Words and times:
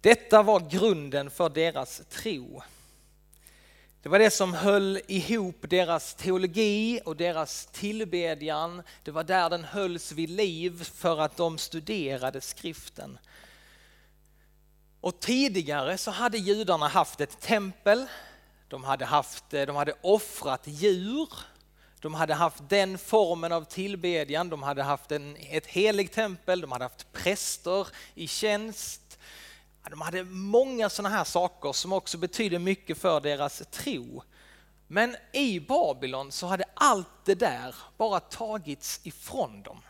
Detta 0.00 0.42
var 0.42 0.60
grunden 0.70 1.30
för 1.30 1.48
deras 1.48 2.02
tro. 2.08 2.62
Det 4.02 4.08
var 4.08 4.18
det 4.18 4.30
som 4.30 4.54
höll 4.54 5.00
ihop 5.06 5.56
deras 5.60 6.14
teologi 6.14 7.00
och 7.04 7.16
deras 7.16 7.66
tillbedjan. 7.66 8.82
Det 9.02 9.10
var 9.10 9.24
där 9.24 9.50
den 9.50 9.64
hölls 9.64 10.12
vid 10.12 10.30
liv 10.30 10.84
för 10.84 11.20
att 11.20 11.36
de 11.36 11.58
studerade 11.58 12.40
skriften. 12.40 13.18
Och 15.00 15.20
tidigare 15.20 15.98
så 15.98 16.10
hade 16.10 16.38
judarna 16.38 16.88
haft 16.88 17.20
ett 17.20 17.40
tempel, 17.40 18.06
de 18.68 18.84
hade, 18.84 19.04
haft, 19.04 19.50
de 19.50 19.76
hade 19.76 19.94
offrat 20.00 20.62
djur, 20.64 21.28
de 22.00 22.14
hade 22.14 22.34
haft 22.34 22.68
den 22.68 22.98
formen 22.98 23.52
av 23.52 23.64
tillbedjan, 23.64 24.48
de 24.48 24.62
hade 24.62 24.82
haft 24.82 25.12
en, 25.12 25.36
ett 25.36 25.66
heligt 25.66 26.14
tempel, 26.14 26.60
de 26.60 26.72
hade 26.72 26.84
haft 26.84 27.12
präster 27.12 27.88
i 28.14 28.28
tjänst, 28.28 29.07
de 29.90 30.00
hade 30.00 30.24
många 30.24 30.90
sådana 30.90 31.16
här 31.16 31.24
saker 31.24 31.72
som 31.72 31.92
också 31.92 32.18
betyder 32.18 32.58
mycket 32.58 32.98
för 32.98 33.20
deras 33.20 33.62
tro. 33.70 34.22
Men 34.86 35.16
i 35.32 35.60
Babylon 35.60 36.32
så 36.32 36.46
hade 36.46 36.64
allt 36.74 37.24
det 37.24 37.34
där 37.34 37.74
bara 37.96 38.20
tagits 38.20 39.00
ifrån 39.02 39.62
dem. 39.62 39.82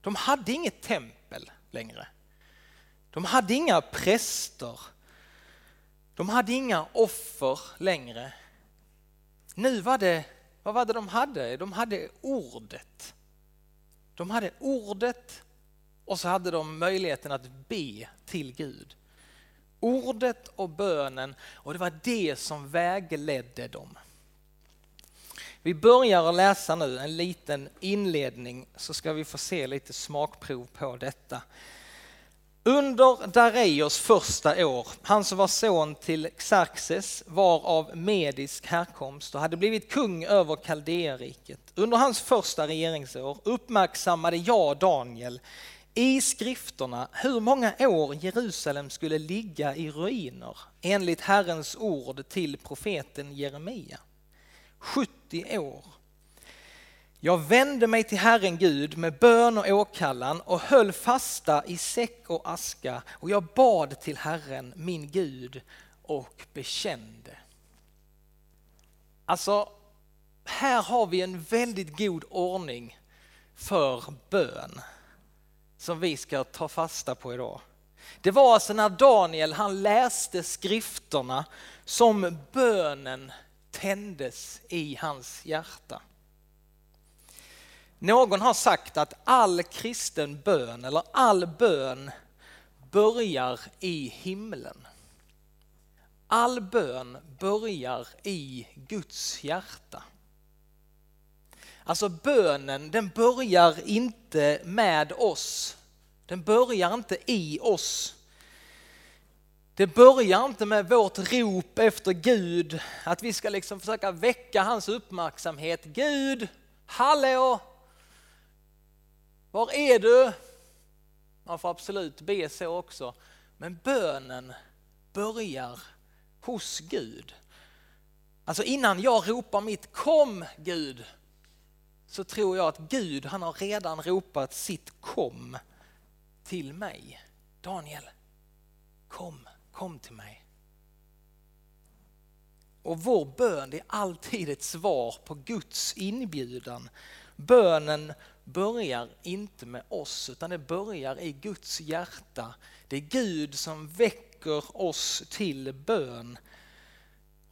De 0.00 0.14
hade 0.14 0.52
inget 0.52 0.82
tempel 0.82 1.50
längre. 1.70 2.06
De 3.10 3.24
hade 3.24 3.54
inga 3.54 3.80
präster. 3.80 4.80
De 6.14 6.28
hade 6.28 6.52
inga 6.52 6.86
offer 6.92 7.60
längre. 7.78 8.32
Nu 9.54 9.80
var 9.80 9.98
det, 9.98 10.24
vad 10.62 10.74
var 10.74 10.84
det 10.84 10.92
de 10.92 11.08
hade? 11.08 11.56
De 11.56 11.72
hade 11.72 12.08
ordet. 12.20 13.14
De 14.14 14.30
hade 14.30 14.50
ordet 14.58 15.42
och 16.04 16.20
så 16.20 16.28
hade 16.28 16.50
de 16.50 16.78
möjligheten 16.78 17.32
att 17.32 17.68
be 17.68 18.08
till 18.26 18.54
Gud. 18.54 18.96
Ordet 19.80 20.48
och 20.56 20.68
bönen 20.68 21.34
och 21.42 21.72
det 21.72 21.78
var 21.78 21.92
det 22.02 22.38
som 22.38 22.70
vägledde 22.70 23.68
dem. 23.68 23.98
Vi 25.62 25.74
börjar 25.74 26.28
att 26.28 26.34
läsa 26.34 26.74
nu 26.74 26.98
en 26.98 27.16
liten 27.16 27.68
inledning 27.80 28.66
så 28.76 28.94
ska 28.94 29.12
vi 29.12 29.24
få 29.24 29.38
se 29.38 29.66
lite 29.66 29.92
smakprov 29.92 30.68
på 30.78 30.96
detta. 30.96 31.42
Under 32.66 33.26
Dareios 33.26 33.98
första 33.98 34.66
år, 34.66 34.88
han 35.02 35.24
som 35.24 35.38
var 35.38 35.46
son 35.46 35.94
till 35.94 36.28
Xerxes 36.36 37.24
var 37.26 37.66
av 37.66 37.96
medisk 37.96 38.66
härkomst 38.66 39.34
och 39.34 39.40
hade 39.40 39.56
blivit 39.56 39.90
kung 39.90 40.24
över 40.24 40.56
Kaldéeriket. 40.56 41.60
Under 41.74 41.96
hans 41.96 42.20
första 42.20 42.66
regeringsår 42.66 43.38
uppmärksammade 43.44 44.36
jag 44.36 44.78
Daniel 44.78 45.40
i 45.94 46.20
skrifterna 46.20 47.08
hur 47.12 47.40
många 47.40 47.74
år 47.78 48.14
Jerusalem 48.14 48.90
skulle 48.90 49.18
ligga 49.18 49.76
i 49.76 49.90
ruiner 49.90 50.58
enligt 50.80 51.20
Herrens 51.20 51.76
ord 51.76 52.28
till 52.28 52.56
profeten 52.56 53.34
Jeremia. 53.34 53.98
70 54.78 55.58
år. 55.58 55.84
Jag 57.20 57.38
vände 57.38 57.86
mig 57.86 58.04
till 58.04 58.18
Herren 58.18 58.58
Gud 58.58 58.98
med 58.98 59.18
bön 59.18 59.58
och 59.58 59.68
åkallan 59.68 60.40
och 60.40 60.60
höll 60.60 60.92
fasta 60.92 61.64
i 61.66 61.76
säck 61.76 62.30
och 62.30 62.50
aska 62.52 63.02
och 63.08 63.30
jag 63.30 63.44
bad 63.54 64.00
till 64.00 64.16
Herren, 64.16 64.72
min 64.76 65.10
Gud, 65.10 65.60
och 66.02 66.46
bekände. 66.52 67.38
Alltså, 69.24 69.68
här 70.44 70.82
har 70.82 71.06
vi 71.06 71.20
en 71.20 71.42
väldigt 71.42 71.98
god 71.98 72.24
ordning 72.30 72.98
för 73.54 74.04
bön 74.30 74.80
som 75.84 76.00
vi 76.00 76.16
ska 76.16 76.44
ta 76.44 76.68
fasta 76.68 77.14
på 77.14 77.34
idag. 77.34 77.60
Det 78.20 78.30
var 78.30 78.54
alltså 78.54 78.72
när 78.72 78.88
Daniel 78.88 79.52
han 79.52 79.82
läste 79.82 80.42
skrifterna 80.42 81.44
som 81.84 82.38
bönen 82.52 83.32
tändes 83.70 84.60
i 84.68 84.96
hans 85.00 85.46
hjärta. 85.46 86.02
Någon 87.98 88.40
har 88.40 88.54
sagt 88.54 88.96
att 88.96 89.14
all 89.24 89.62
kristen 89.62 90.40
bön 90.40 90.84
eller 90.84 91.02
all 91.12 91.46
bön 91.46 92.10
börjar 92.90 93.60
i 93.80 94.08
himlen. 94.08 94.86
All 96.26 96.60
bön 96.60 97.18
börjar 97.38 98.06
i 98.22 98.66
Guds 98.74 99.44
hjärta. 99.44 100.02
Alltså 101.84 102.08
bönen 102.08 102.90
den 102.90 103.08
börjar 103.08 103.88
inte 103.88 104.60
med 104.64 105.12
oss. 105.12 105.76
Den 106.26 106.42
börjar 106.42 106.94
inte 106.94 107.18
i 107.26 107.58
oss. 107.62 108.14
Det 109.74 109.86
börjar 109.86 110.44
inte 110.44 110.66
med 110.66 110.88
vårt 110.88 111.32
rop 111.32 111.78
efter 111.78 112.12
Gud, 112.12 112.80
att 113.04 113.22
vi 113.22 113.32
ska 113.32 113.48
liksom 113.48 113.80
försöka 113.80 114.10
väcka 114.10 114.62
hans 114.62 114.88
uppmärksamhet. 114.88 115.84
Gud, 115.84 116.48
hallå! 116.86 117.60
Var 119.50 119.72
är 119.72 119.98
du? 119.98 120.32
Man 121.44 121.58
får 121.58 121.70
absolut 121.70 122.20
be 122.20 122.48
så 122.48 122.66
också. 122.66 123.14
Men 123.58 123.78
bönen 123.84 124.52
börjar 125.12 125.82
hos 126.40 126.80
Gud. 126.80 127.34
Alltså 128.44 128.62
innan 128.62 129.00
jag 129.00 129.28
ropar 129.28 129.60
mitt 129.60 129.92
kom 129.92 130.44
Gud, 130.56 131.04
så 132.14 132.24
tror 132.24 132.56
jag 132.56 132.68
att 132.68 132.78
Gud 132.78 133.26
han 133.26 133.42
har 133.42 133.52
redan 133.52 134.02
ropat 134.02 134.54
sitt 134.54 134.92
kom 135.00 135.58
till 136.44 136.72
mig. 136.72 137.20
Daniel, 137.60 138.04
kom, 139.08 139.48
kom 139.72 139.98
till 139.98 140.14
mig. 140.14 140.44
Och 142.82 143.02
vår 143.02 143.24
bön 143.36 143.72
är 143.72 143.82
alltid 143.86 144.48
ett 144.48 144.62
svar 144.62 145.14
på 145.24 145.34
Guds 145.34 145.94
inbjudan. 145.96 146.88
Bönen 147.36 148.12
börjar 148.44 149.08
inte 149.22 149.66
med 149.66 149.82
oss 149.88 150.30
utan 150.30 150.50
det 150.50 150.58
börjar 150.58 151.20
i 151.20 151.32
Guds 151.32 151.80
hjärta. 151.80 152.54
Det 152.88 152.96
är 152.96 153.00
Gud 153.00 153.54
som 153.54 153.88
väcker 153.88 154.76
oss 154.82 155.22
till 155.30 155.72
bön. 155.72 156.38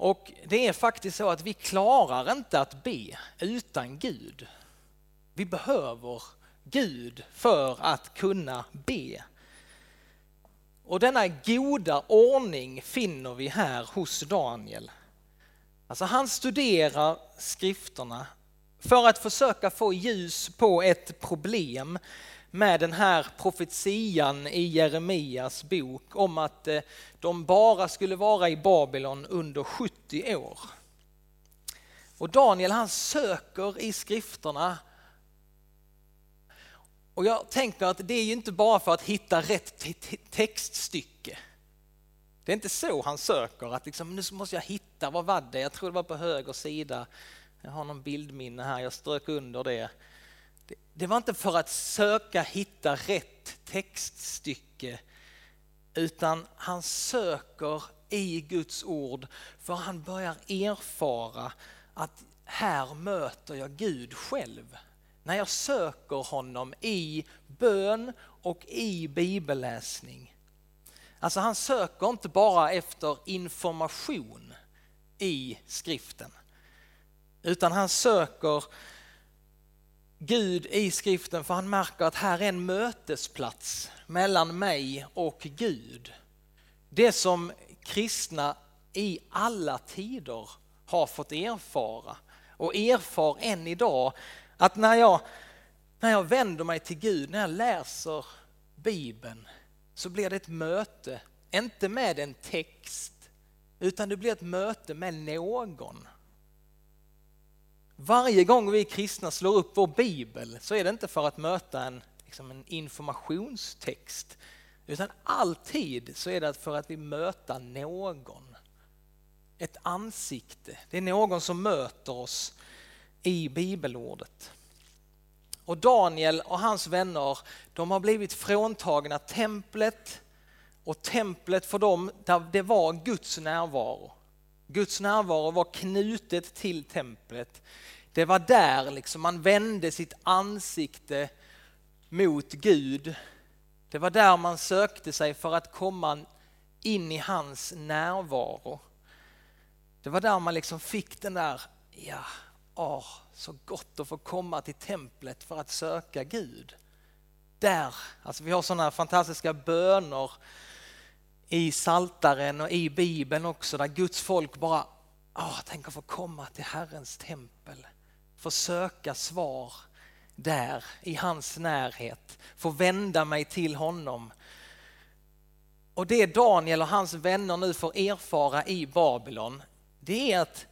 Och 0.03 0.33
det 0.45 0.67
är 0.67 0.73
faktiskt 0.73 1.17
så 1.17 1.29
att 1.29 1.43
vi 1.43 1.53
klarar 1.53 2.33
inte 2.33 2.61
att 2.61 2.85
be 2.85 3.19
utan 3.39 3.99
Gud. 3.99 4.47
Vi 5.35 5.45
behöver 5.45 6.23
Gud 6.65 7.25
för 7.35 7.77
att 7.81 8.15
kunna 8.15 8.65
be. 8.73 9.25
Och 10.85 11.01
denna 11.01 11.29
goda 11.29 12.03
ordning 12.07 12.83
finner 12.83 13.35
vi 13.35 13.49
här 13.49 13.89
hos 13.93 14.21
Daniel. 14.21 14.91
Alltså 15.87 16.05
han 16.05 16.29
studerar 16.29 17.19
skrifterna 17.39 18.27
för 18.79 19.09
att 19.09 19.19
försöka 19.19 19.71
få 19.71 19.93
ljus 19.93 20.49
på 20.49 20.83
ett 20.83 21.21
problem 21.21 21.99
med 22.55 22.81
den 22.81 22.93
här 22.93 23.27
profetian 23.39 24.47
i 24.47 24.63
Jeremias 24.63 25.65
bok 25.65 26.17
om 26.17 26.39
att 26.39 26.69
eh, 26.69 26.81
de 27.21 27.45
bara 27.45 27.89
skulle 27.89 28.17
vara 28.17 28.49
i 28.49 28.57
Babylon 28.57 29.27
under 29.27 29.65
70 29.65 30.37
år. 30.37 30.61
Och 32.19 32.31
Daniel 32.31 32.71
han 32.71 32.89
söker 32.89 33.81
i 33.81 33.93
skrifterna 33.93 34.79
och 37.15 37.25
jag 37.25 37.51
tänker 37.51 37.87
att 37.87 38.09
det 38.09 38.15
är 38.15 38.25
ju 38.25 38.33
inte 38.33 38.53
bara 38.53 38.81
för 38.81 38.95
att 38.95 39.03
hitta 39.03 39.41
rätt 39.41 39.87
textstycke. 40.31 41.39
Det 42.45 42.53
är 42.53 42.55
inte 42.55 42.69
så 42.69 43.03
han 43.03 43.19
söker, 43.19 43.75
att 43.75 43.87
liksom, 43.87 44.17
nu 44.17 44.23
måste 44.33 44.57
jag 44.57 44.63
hitta, 44.63 45.11
vad 45.11 45.25
var 45.25 45.45
det? 45.53 45.61
Jag 45.61 45.73
tror 45.73 45.91
det 45.91 45.95
var 45.95 46.03
på 46.03 46.17
höger 46.17 46.53
sida. 46.53 47.07
Jag 47.61 47.71
har 47.71 47.85
någon 47.85 48.03
bildminne 48.03 48.63
här, 48.63 48.81
jag 48.81 48.93
strök 48.93 49.29
under 49.29 49.65
det. 49.65 49.91
Det, 50.95 51.07
var 51.07 51.17
inte 51.17 51.35
för 51.35 51.57
att 51.57 51.69
söka 51.69 52.43
hitta 52.43 52.97
rätt 52.97 53.59
textstycke, 53.65 55.01
utan 55.95 56.47
han 56.57 56.83
söker 56.83 57.83
i 58.09 58.41
Guds 58.41 58.85
ord 58.85 59.27
för 59.61 59.75
han 59.75 60.03
börjar 60.03 60.37
erfara 60.49 61.53
att 61.95 62.25
här 62.45 62.95
möter 62.95 63.55
jag 63.55 63.71
Gud 63.71 64.15
själv 64.15 64.77
när 65.23 65.35
jag 65.35 65.49
söker 65.49 66.31
honom 66.31 66.75
i 66.81 67.25
bön 67.47 68.13
och 68.43 68.65
i 68.69 69.09
bibelläsning. 69.09 70.35
Alltså 71.21 71.41
han 71.41 71.55
söker 71.55 72.09
inte 72.09 72.29
bara 72.29 72.73
efter 72.73 73.19
information 73.27 74.55
i 75.19 75.59
skriften, 75.67 76.33
utan 77.43 77.73
han 77.73 77.89
söker 77.89 78.65
Gud 80.25 80.67
i 80.67 80.91
skriften 80.91 81.45
för 81.45 81.55
han 81.55 81.71
märker 81.71 82.05
att 82.05 82.15
här 82.15 82.43
är 82.43 82.49
en 82.49 82.67
mötesplats 82.67 83.91
mellan 84.07 84.59
mig 84.59 85.07
och 85.15 85.41
Gud. 85.43 86.13
Det 86.89 87.13
som 87.13 87.53
kristna 87.85 88.57
i 88.93 89.19
alla 89.31 89.79
tider 89.79 90.51
har 90.87 91.07
fått 91.07 91.33
erfara 91.33 92.17
och 92.57 92.77
erfar 92.77 93.37
än 93.41 93.67
idag 93.67 94.13
att 94.57 94.77
när 94.77 94.95
jag, 94.95 95.21
när 96.01 96.11
jag 96.11 96.25
vänder 96.25 96.65
mig 96.65 96.81
till 96.81 96.99
Gud, 96.99 97.31
när 97.31 97.41
jag 97.41 97.51
läser 97.51 98.27
Bibeln, 98.77 99.49
så 99.95 100.09
blir 100.09 100.31
det 100.31 100.37
ett 100.37 100.49
möte 100.49 101.21
inte 101.51 101.89
med 101.89 102.19
en 102.19 102.35
text, 102.35 103.31
utan 103.81 104.09
det 104.09 104.17
blir 104.17 104.33
ett 104.33 104.43
möte 104.43 104.95
med 104.95 105.15
någon. 105.15 106.09
Varje 108.05 108.45
gång 108.45 108.71
vi 108.71 108.85
kristna 108.85 109.31
slår 109.31 109.57
upp 109.57 109.71
vår 109.75 109.87
bibel 109.87 110.59
så 110.61 110.75
är 110.75 110.85
det 110.85 110.91
inte 110.91 111.09
för 111.09 111.27
att 111.27 111.37
möta 111.37 111.85
en, 111.85 112.03
liksom 112.25 112.51
en 112.51 112.65
informationstext, 112.67 114.39
utan 114.87 115.09
alltid 115.23 116.17
så 116.17 116.31
är 116.31 116.41
det 116.41 116.55
för 116.55 116.77
att 116.77 116.91
vi 116.91 116.97
möter 116.97 117.59
någon. 117.59 118.57
Ett 119.59 119.77
ansikte, 119.83 120.79
det 120.91 120.97
är 120.97 121.01
någon 121.01 121.41
som 121.41 121.63
möter 121.63 122.13
oss 122.13 122.55
i 123.23 123.49
bibelordet. 123.49 124.51
Och 125.65 125.79
Daniel 125.79 126.41
och 126.41 126.59
hans 126.59 126.87
vänner, 126.87 127.39
de 127.73 127.91
har 127.91 128.01
blivit 128.01 128.33
fråntagna 128.33 129.19
templet 129.19 130.21
och 130.85 131.03
templet 131.03 131.67
för 131.67 131.79
dem, 131.79 132.11
det 132.53 132.63
var 132.63 133.05
Guds 133.05 133.39
närvaro. 133.39 134.13
Guds 134.67 135.01
närvaro 135.01 135.51
var 135.51 135.65
knutet 135.73 136.55
till 136.55 136.85
templet. 136.85 137.63
Det 138.13 138.25
var 138.25 138.39
där 138.39 138.91
liksom 138.91 139.23
man 139.23 139.43
vände 139.43 139.93
sitt 139.93 140.13
ansikte 140.23 141.29
mot 142.09 142.53
Gud. 142.53 143.15
Det 143.89 143.99
var 143.99 144.11
där 144.11 144.37
man 144.37 144.59
sökte 144.59 145.13
sig 145.13 145.35
för 145.35 145.55
att 145.55 145.73
komma 145.73 146.19
in 146.83 147.13
i 147.13 147.19
hans 147.19 147.73
närvaro. 147.77 148.81
Det 150.03 150.11
var 150.11 150.21
där 150.21 150.39
man 150.39 150.55
liksom 150.55 150.81
fick 150.81 151.21
den 151.21 151.35
där, 151.35 151.61
ja, 151.91 152.25
åh, 152.75 153.07
så 153.35 153.55
gott 153.65 154.01
att 154.01 154.09
få 154.09 154.19
komma 154.19 154.61
till 154.61 154.75
templet 154.75 155.45
för 155.45 155.59
att 155.59 155.71
söka 155.71 156.25
Gud. 156.25 156.75
Där, 157.59 157.95
alltså 158.23 158.45
vi 158.45 158.51
har 158.51 158.63
sådana 158.63 158.91
fantastiska 158.91 159.53
böner 159.53 160.31
i 161.49 161.73
Saltaren 161.73 162.61
och 162.61 162.71
i 162.71 162.91
Bibeln 162.91 163.47
också 163.47 163.77
där 163.77 163.87
Guds 163.87 164.21
folk 164.21 164.57
bara, 164.57 164.87
åh, 165.35 165.61
tänk 165.65 165.89
att 165.89 165.95
få 165.95 166.03
komma 166.03 166.47
till 166.47 166.65
Herrens 166.65 167.17
tempel, 167.17 167.87
få 168.43 168.51
söka 168.51 169.15
svar 169.15 169.73
där 170.37 170.85
i 171.03 171.15
hans 171.15 171.59
närhet, 171.59 172.39
få 172.57 172.71
vända 172.71 173.25
mig 173.25 173.45
till 173.45 173.75
honom. 173.75 174.33
Och 175.95 176.07
det 176.07 176.27
Daniel 176.27 176.83
och 176.83 176.89
hans 176.89 177.15
vänner 177.15 177.57
nu 177.57 177.75
får 177.75 177.97
erfara 177.97 178.67
i 178.67 178.87
Babylon, 178.87 179.63
det 180.01 180.33
är 180.33 180.41
att 180.41 180.67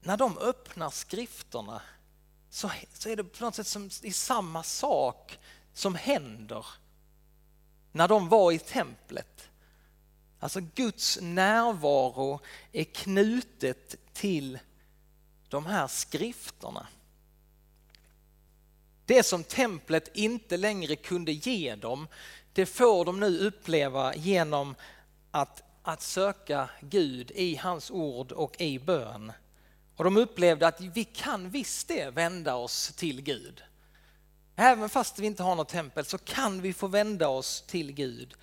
när 0.00 0.16
de 0.16 0.38
öppnar 0.38 0.90
skrifterna 0.90 1.82
så, 2.50 2.70
så 2.92 3.08
är 3.08 3.16
det 3.16 3.24
på 3.24 3.44
något 3.44 3.54
sätt 3.54 3.66
som 3.66 3.90
i 4.02 4.12
samma 4.12 4.62
sak 4.62 5.38
som 5.72 5.94
händer 5.94 6.66
när 7.92 8.08
de 8.08 8.28
var 8.28 8.52
i 8.52 8.58
templet. 8.58 9.48
Alltså 10.38 10.60
Guds 10.60 11.18
närvaro 11.20 12.40
är 12.72 12.84
knutet 12.84 13.96
till 14.12 14.58
de 15.50 15.66
här 15.66 15.86
skrifterna. 15.86 16.86
Det 19.06 19.22
som 19.22 19.44
templet 19.44 20.16
inte 20.16 20.56
längre 20.56 20.96
kunde 20.96 21.32
ge 21.32 21.74
dem, 21.74 22.08
det 22.52 22.66
får 22.66 23.04
de 23.04 23.20
nu 23.20 23.38
uppleva 23.38 24.14
genom 24.14 24.74
att, 25.30 25.62
att 25.82 26.02
söka 26.02 26.70
Gud 26.80 27.30
i 27.30 27.56
hans 27.56 27.90
ord 27.90 28.32
och 28.32 28.60
i 28.60 28.78
bön. 28.78 29.32
Och 29.96 30.04
de 30.04 30.16
upplevde 30.16 30.66
att 30.66 30.80
vi 30.80 31.04
kan 31.04 31.50
visst 31.50 31.88
det 31.88 32.10
vända 32.10 32.54
oss 32.54 32.92
till 32.96 33.22
Gud. 33.22 33.62
Även 34.56 34.88
fast 34.88 35.18
vi 35.18 35.26
inte 35.26 35.42
har 35.42 35.56
något 35.56 35.68
tempel 35.68 36.04
så 36.04 36.18
kan 36.18 36.62
vi 36.62 36.72
få 36.72 36.86
vända 36.86 37.28
oss 37.28 37.64
till 37.66 37.92
Gud. 37.92 38.34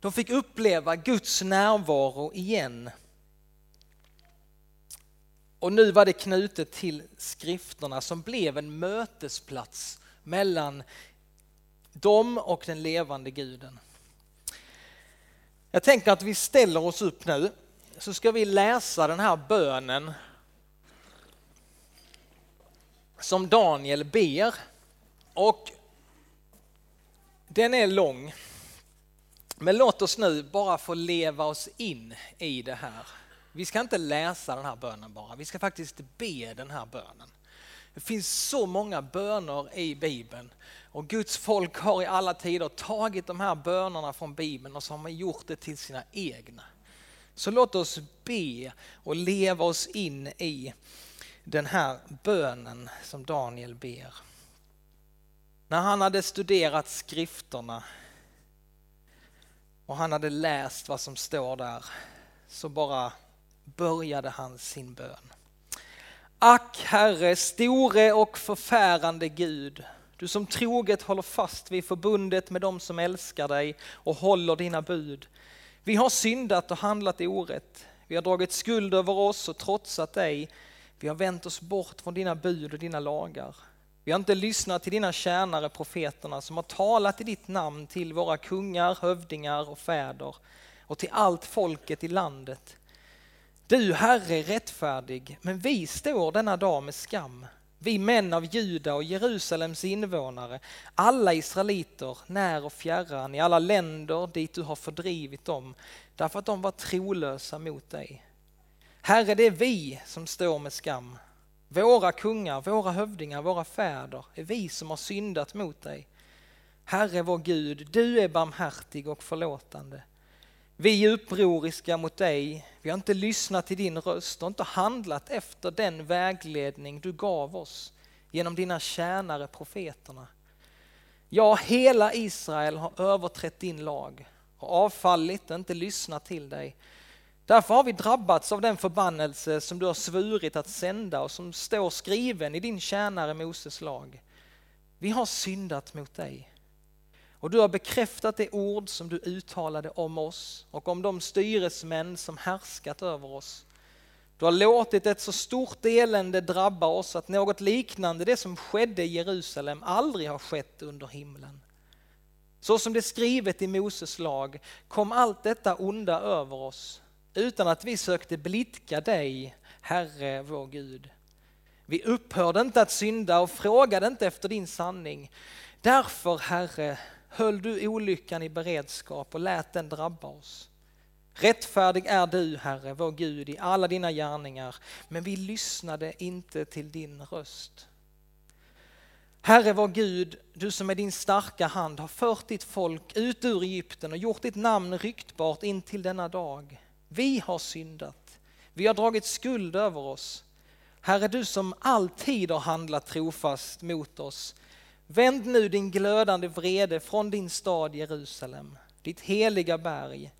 De 0.00 0.12
fick 0.12 0.30
uppleva 0.30 0.96
Guds 0.96 1.42
närvaro 1.42 2.32
igen. 2.34 2.90
Och 5.64 5.72
nu 5.72 5.92
var 5.92 6.04
det 6.04 6.12
knutet 6.12 6.72
till 6.72 7.02
skrifterna 7.16 8.00
som 8.00 8.22
blev 8.22 8.58
en 8.58 8.78
mötesplats 8.78 9.98
mellan 10.22 10.82
dem 11.92 12.38
och 12.38 12.62
den 12.66 12.82
levande 12.82 13.30
guden. 13.30 13.78
Jag 15.70 15.82
tänker 15.82 16.12
att 16.12 16.22
vi 16.22 16.34
ställer 16.34 16.84
oss 16.84 17.02
upp 17.02 17.26
nu 17.26 17.52
så 17.98 18.14
ska 18.14 18.32
vi 18.32 18.44
läsa 18.44 19.06
den 19.06 19.20
här 19.20 19.36
bönen 19.36 20.12
som 23.20 23.48
Daniel 23.48 24.04
ber. 24.04 24.54
Och 25.34 25.70
den 27.48 27.74
är 27.74 27.86
lång. 27.86 28.34
Men 29.56 29.76
låt 29.76 30.02
oss 30.02 30.18
nu 30.18 30.42
bara 30.42 30.78
få 30.78 30.94
leva 30.94 31.44
oss 31.44 31.68
in 31.76 32.14
i 32.38 32.62
det 32.62 32.74
här. 32.74 33.23
Vi 33.56 33.64
ska 33.64 33.80
inte 33.80 33.98
läsa 33.98 34.56
den 34.56 34.64
här 34.64 34.76
bönen 34.76 35.12
bara, 35.12 35.36
vi 35.36 35.44
ska 35.44 35.58
faktiskt 35.58 36.00
be 36.18 36.54
den 36.54 36.70
här 36.70 36.86
bönen. 36.86 37.30
Det 37.94 38.00
finns 38.00 38.28
så 38.48 38.66
många 38.66 39.02
böner 39.02 39.78
i 39.78 39.94
Bibeln 39.94 40.50
och 40.92 41.08
Guds 41.08 41.36
folk 41.36 41.76
har 41.76 42.02
i 42.02 42.06
alla 42.06 42.34
tider 42.34 42.68
tagit 42.68 43.26
de 43.26 43.40
här 43.40 43.54
bönerna 43.54 44.12
från 44.12 44.34
Bibeln 44.34 44.76
och 44.76 44.82
så 44.82 44.92
har 44.92 44.98
man 44.98 45.16
gjort 45.16 45.46
det 45.46 45.56
till 45.56 45.78
sina 45.78 46.02
egna. 46.12 46.62
Så 47.34 47.50
låt 47.50 47.74
oss 47.74 47.98
be 48.24 48.72
och 48.92 49.16
leva 49.16 49.64
oss 49.64 49.86
in 49.86 50.26
i 50.26 50.74
den 51.44 51.66
här 51.66 51.98
bönen 52.22 52.90
som 53.04 53.24
Daniel 53.24 53.74
ber. 53.74 54.14
När 55.68 55.80
han 55.80 56.00
hade 56.00 56.22
studerat 56.22 56.88
skrifterna 56.88 57.84
och 59.86 59.96
han 59.96 60.12
hade 60.12 60.30
läst 60.30 60.88
vad 60.88 61.00
som 61.00 61.16
står 61.16 61.56
där 61.56 61.84
så 62.48 62.68
bara 62.68 63.12
började 63.64 64.30
han 64.30 64.58
sin 64.58 64.94
bön. 64.94 65.32
Ack 66.38 66.82
Herre, 66.84 67.36
store 67.36 68.12
och 68.12 68.38
förfärande 68.38 69.28
Gud, 69.28 69.84
du 70.16 70.28
som 70.28 70.46
troget 70.46 71.02
håller 71.02 71.22
fast 71.22 71.70
vid 71.70 71.84
förbundet 71.84 72.50
med 72.50 72.60
dem 72.60 72.80
som 72.80 72.98
älskar 72.98 73.48
dig 73.48 73.76
och 73.92 74.16
håller 74.16 74.56
dina 74.56 74.82
bud. 74.82 75.26
Vi 75.84 75.94
har 75.94 76.08
syndat 76.08 76.70
och 76.70 76.78
handlat 76.78 77.20
orätt. 77.20 77.86
Vi 78.06 78.14
har 78.14 78.22
dragit 78.22 78.52
skuld 78.52 78.94
över 78.94 79.12
oss 79.12 79.48
och 79.48 79.58
trotsat 79.58 80.12
dig. 80.12 80.48
Vi 81.00 81.08
har 81.08 81.14
vänt 81.14 81.46
oss 81.46 81.60
bort 81.60 82.00
från 82.00 82.14
dina 82.14 82.34
bud 82.34 82.72
och 82.72 82.78
dina 82.78 83.00
lagar. 83.00 83.56
Vi 84.04 84.12
har 84.12 84.18
inte 84.18 84.34
lyssnat 84.34 84.82
till 84.82 84.92
dina 84.92 85.12
tjänare 85.12 85.68
profeterna 85.68 86.40
som 86.40 86.56
har 86.56 86.62
talat 86.62 87.20
i 87.20 87.24
ditt 87.24 87.48
namn 87.48 87.86
till 87.86 88.12
våra 88.12 88.36
kungar, 88.36 88.98
hövdingar 89.00 89.70
och 89.70 89.78
fäder 89.78 90.36
och 90.80 90.98
till 90.98 91.08
allt 91.12 91.44
folket 91.44 92.04
i 92.04 92.08
landet. 92.08 92.76
Du, 93.66 93.92
Herre, 93.92 94.34
är 94.34 94.42
rättfärdig, 94.42 95.38
men 95.42 95.58
vi 95.58 95.86
står 95.86 96.32
denna 96.32 96.56
dag 96.56 96.82
med 96.82 96.94
skam. 96.94 97.46
Vi 97.78 97.98
män 97.98 98.32
av 98.32 98.44
Juda 98.44 98.94
och 98.94 99.04
Jerusalems 99.04 99.84
invånare, 99.84 100.60
alla 100.94 101.34
israeliter, 101.34 102.18
när 102.26 102.64
och 102.64 102.72
fjärran, 102.72 103.34
i 103.34 103.40
alla 103.40 103.58
länder 103.58 104.26
dit 104.26 104.54
du 104.54 104.62
har 104.62 104.76
fördrivit 104.76 105.44
dem, 105.44 105.74
därför 106.16 106.38
att 106.38 106.46
de 106.46 106.62
var 106.62 106.70
trolösa 106.70 107.58
mot 107.58 107.90
dig. 107.90 108.26
Herre, 109.02 109.34
det 109.34 109.46
är 109.46 109.50
vi 109.50 110.00
som 110.06 110.26
står 110.26 110.58
med 110.58 110.72
skam. 110.72 111.18
Våra 111.68 112.12
kungar, 112.12 112.60
våra 112.60 112.92
hövdingar, 112.92 113.42
våra 113.42 113.64
fäder 113.64 114.24
är 114.34 114.44
vi 114.44 114.68
som 114.68 114.90
har 114.90 114.96
syndat 114.96 115.54
mot 115.54 115.82
dig. 115.82 116.06
Herre 116.84 117.22
vår 117.22 117.38
Gud, 117.38 117.88
du 117.90 118.20
är 118.20 118.28
barmhärtig 118.28 119.08
och 119.08 119.22
förlåtande. 119.22 120.02
Vi 120.76 121.04
är 121.04 121.10
upproriska 121.10 121.96
mot 121.96 122.16
dig, 122.16 122.66
vi 122.82 122.90
har 122.90 122.94
inte 122.94 123.14
lyssnat 123.14 123.66
till 123.66 123.76
din 123.76 124.00
röst 124.00 124.42
och 124.42 124.46
inte 124.46 124.62
handlat 124.62 125.30
efter 125.30 125.70
den 125.70 126.06
vägledning 126.06 127.00
du 127.00 127.12
gav 127.12 127.56
oss 127.56 127.92
genom 128.30 128.54
dina 128.54 128.80
tjänare 128.80 129.46
profeterna. 129.46 130.26
Ja, 131.28 131.54
hela 131.54 132.14
Israel 132.14 132.76
har 132.76 133.00
överträtt 133.00 133.60
din 133.60 133.84
lag 133.84 134.28
och 134.58 134.72
avfallit 134.72 135.50
och 135.50 135.54
inte 135.54 135.74
lyssnat 135.74 136.24
till 136.24 136.48
dig. 136.48 136.76
Därför 137.46 137.74
har 137.74 137.84
vi 137.84 137.92
drabbats 137.92 138.52
av 138.52 138.60
den 138.60 138.76
förbannelse 138.76 139.60
som 139.60 139.78
du 139.78 139.86
har 139.86 139.94
svurit 139.94 140.56
att 140.56 140.68
sända 140.68 141.20
och 141.20 141.30
som 141.30 141.52
står 141.52 141.90
skriven 141.90 142.54
i 142.54 142.60
din 142.60 142.80
tjänare 142.80 143.34
Moses 143.34 143.80
lag. 143.80 144.22
Vi 144.98 145.10
har 145.10 145.26
syndat 145.26 145.94
mot 145.94 146.14
dig. 146.14 146.53
Och 147.44 147.50
du 147.50 147.58
har 147.58 147.68
bekräftat 147.68 148.36
det 148.36 148.50
ord 148.50 148.88
som 148.88 149.08
du 149.08 149.16
uttalade 149.16 149.90
om 149.90 150.18
oss 150.18 150.66
och 150.70 150.88
om 150.88 151.02
de 151.02 151.20
styresmän 151.20 152.16
som 152.16 152.36
härskat 152.36 153.02
över 153.02 153.32
oss. 153.32 153.66
Du 154.38 154.44
har 154.44 154.52
låtit 154.52 155.06
ett 155.06 155.20
så 155.20 155.32
stort 155.32 155.84
elände 155.84 156.40
drabba 156.40 156.86
oss 156.86 157.16
att 157.16 157.28
något 157.28 157.60
liknande 157.60 158.24
det 158.24 158.36
som 158.36 158.56
skedde 158.56 159.04
i 159.04 159.06
Jerusalem 159.06 159.82
aldrig 159.82 160.30
har 160.30 160.38
skett 160.38 160.82
under 160.82 161.06
himlen. 161.06 161.60
Så 162.60 162.78
som 162.78 162.92
det 162.92 162.98
är 162.98 163.02
skrivet 163.02 163.62
i 163.62 163.66
Moses 163.66 164.18
lag 164.18 164.60
kom 164.88 165.12
allt 165.12 165.42
detta 165.42 165.74
onda 165.74 166.20
över 166.20 166.56
oss 166.56 167.02
utan 167.34 167.68
att 167.68 167.84
vi 167.84 167.96
sökte 167.96 168.36
blidka 168.36 169.00
dig, 169.00 169.56
Herre 169.80 170.42
vår 170.42 170.66
Gud. 170.66 171.10
Vi 171.86 172.02
upphörde 172.02 172.60
inte 172.60 172.82
att 172.82 172.90
synda 172.90 173.40
och 173.40 173.50
frågade 173.50 174.06
inte 174.06 174.26
efter 174.26 174.48
din 174.48 174.66
sanning. 174.66 175.30
Därför, 175.80 176.38
Herre, 176.38 176.98
höll 177.34 177.62
du 177.62 177.88
olyckan 177.88 178.42
i 178.42 178.48
beredskap 178.48 179.34
och 179.34 179.40
lät 179.40 179.72
den 179.72 179.88
drabba 179.88 180.28
oss. 180.28 180.70
Rättfärdig 181.34 182.06
är 182.06 182.26
du, 182.26 182.56
Herre, 182.56 182.94
vår 182.94 183.12
Gud, 183.12 183.48
i 183.48 183.58
alla 183.58 183.88
dina 183.88 184.12
gärningar, 184.12 184.76
men 185.08 185.22
vi 185.22 185.36
lyssnade 185.36 186.12
inte 186.18 186.64
till 186.64 186.92
din 186.92 187.22
röst. 187.22 187.86
Herre 189.42 189.72
vår 189.72 189.88
Gud, 189.88 190.36
du 190.52 190.70
som 190.70 190.86
med 190.86 190.96
din 190.96 191.12
starka 191.12 191.66
hand 191.66 192.00
har 192.00 192.08
fört 192.08 192.48
ditt 192.48 192.64
folk 192.64 193.16
ut 193.16 193.44
ur 193.44 193.62
Egypten 193.62 194.12
och 194.12 194.18
gjort 194.18 194.42
ditt 194.42 194.54
namn 194.54 194.98
ryktbart 194.98 195.62
in 195.62 195.82
till 195.82 196.02
denna 196.02 196.28
dag. 196.28 196.80
Vi 197.08 197.42
har 197.46 197.58
syndat, 197.58 198.38
vi 198.74 198.86
har 198.86 198.94
dragit 198.94 199.24
skuld 199.24 199.76
över 199.76 200.00
oss. 200.00 200.44
Herre, 201.00 201.28
du 201.28 201.44
som 201.44 201.74
alltid 201.80 202.50
har 202.50 202.60
handlat 202.60 203.06
trofast 203.06 203.82
mot 203.82 204.20
oss, 204.20 204.54
vänd 205.06 205.46
nu 205.46 205.68
din 205.68 205.90
glödande 205.90 206.48
vrede 206.48 207.00
från 207.00 207.30
din 207.30 207.50
stad 207.50 207.94
Jerusalem, 207.94 208.78
ditt 209.02 209.20
heliga 209.20 209.78
berg. 209.78 210.32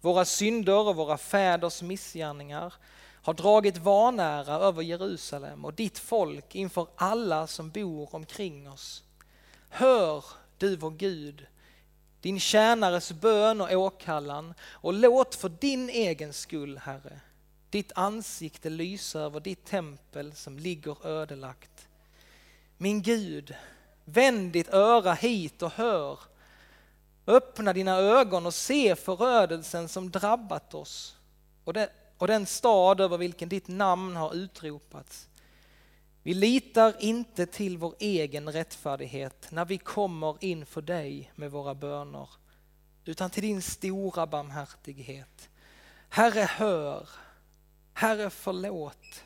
Våra 0.00 0.24
synder 0.24 0.88
och 0.88 0.96
våra 0.96 1.18
fäders 1.18 1.82
missgärningar 1.82 2.74
har 3.22 3.34
dragit 3.34 3.76
vanära 3.76 4.54
över 4.54 4.82
Jerusalem 4.82 5.64
och 5.64 5.74
ditt 5.74 5.98
folk 5.98 6.54
inför 6.54 6.86
alla 6.96 7.46
som 7.46 7.70
bor 7.70 8.14
omkring 8.14 8.70
oss. 8.70 9.02
Hör 9.68 10.24
du 10.58 10.76
vår 10.76 10.90
Gud, 10.90 11.46
din 12.20 12.40
tjänares 12.40 13.12
bön 13.12 13.60
och 13.60 13.72
åkallan 13.72 14.54
och 14.62 14.94
låt 14.94 15.34
för 15.34 15.48
din 15.48 15.90
egen 15.90 16.32
skull, 16.32 16.78
Herre, 16.78 17.20
ditt 17.70 17.92
ansikte 17.94 18.70
lysa 18.70 19.20
över 19.20 19.40
ditt 19.40 19.64
tempel 19.64 20.34
som 20.34 20.58
ligger 20.58 21.06
ödelagt. 21.06 21.88
Min 22.78 23.02
Gud, 23.02 23.54
vänd 24.06 24.52
ditt 24.52 24.74
öra 24.74 25.12
hit 25.12 25.62
och 25.62 25.72
hör. 25.72 26.18
Öppna 27.26 27.72
dina 27.72 27.96
ögon 27.96 28.46
och 28.46 28.54
se 28.54 28.96
förödelsen 28.96 29.88
som 29.88 30.10
drabbat 30.10 30.74
oss 30.74 31.16
och 31.64 31.72
det 31.72 31.90
och 32.18 32.26
den 32.26 32.46
stad 32.46 33.00
över 33.00 33.18
vilken 33.18 33.48
ditt 33.48 33.68
namn 33.68 34.16
har 34.16 34.34
utropats. 34.34 35.28
Vi 36.22 36.34
litar 36.34 36.94
inte 36.98 37.46
till 37.46 37.78
vår 37.78 37.94
egen 37.98 38.52
rättfärdighet 38.52 39.46
när 39.50 39.64
vi 39.64 39.78
kommer 39.78 40.36
inför 40.40 40.82
dig 40.82 41.32
med 41.34 41.50
våra 41.50 41.74
böner, 41.74 42.28
utan 43.04 43.30
till 43.30 43.42
din 43.42 43.62
stora 43.62 44.26
barmhärtighet. 44.26 45.48
Herre, 46.08 46.40
hör. 46.40 47.08
Herre, 47.92 48.30
förlåt. 48.30 49.24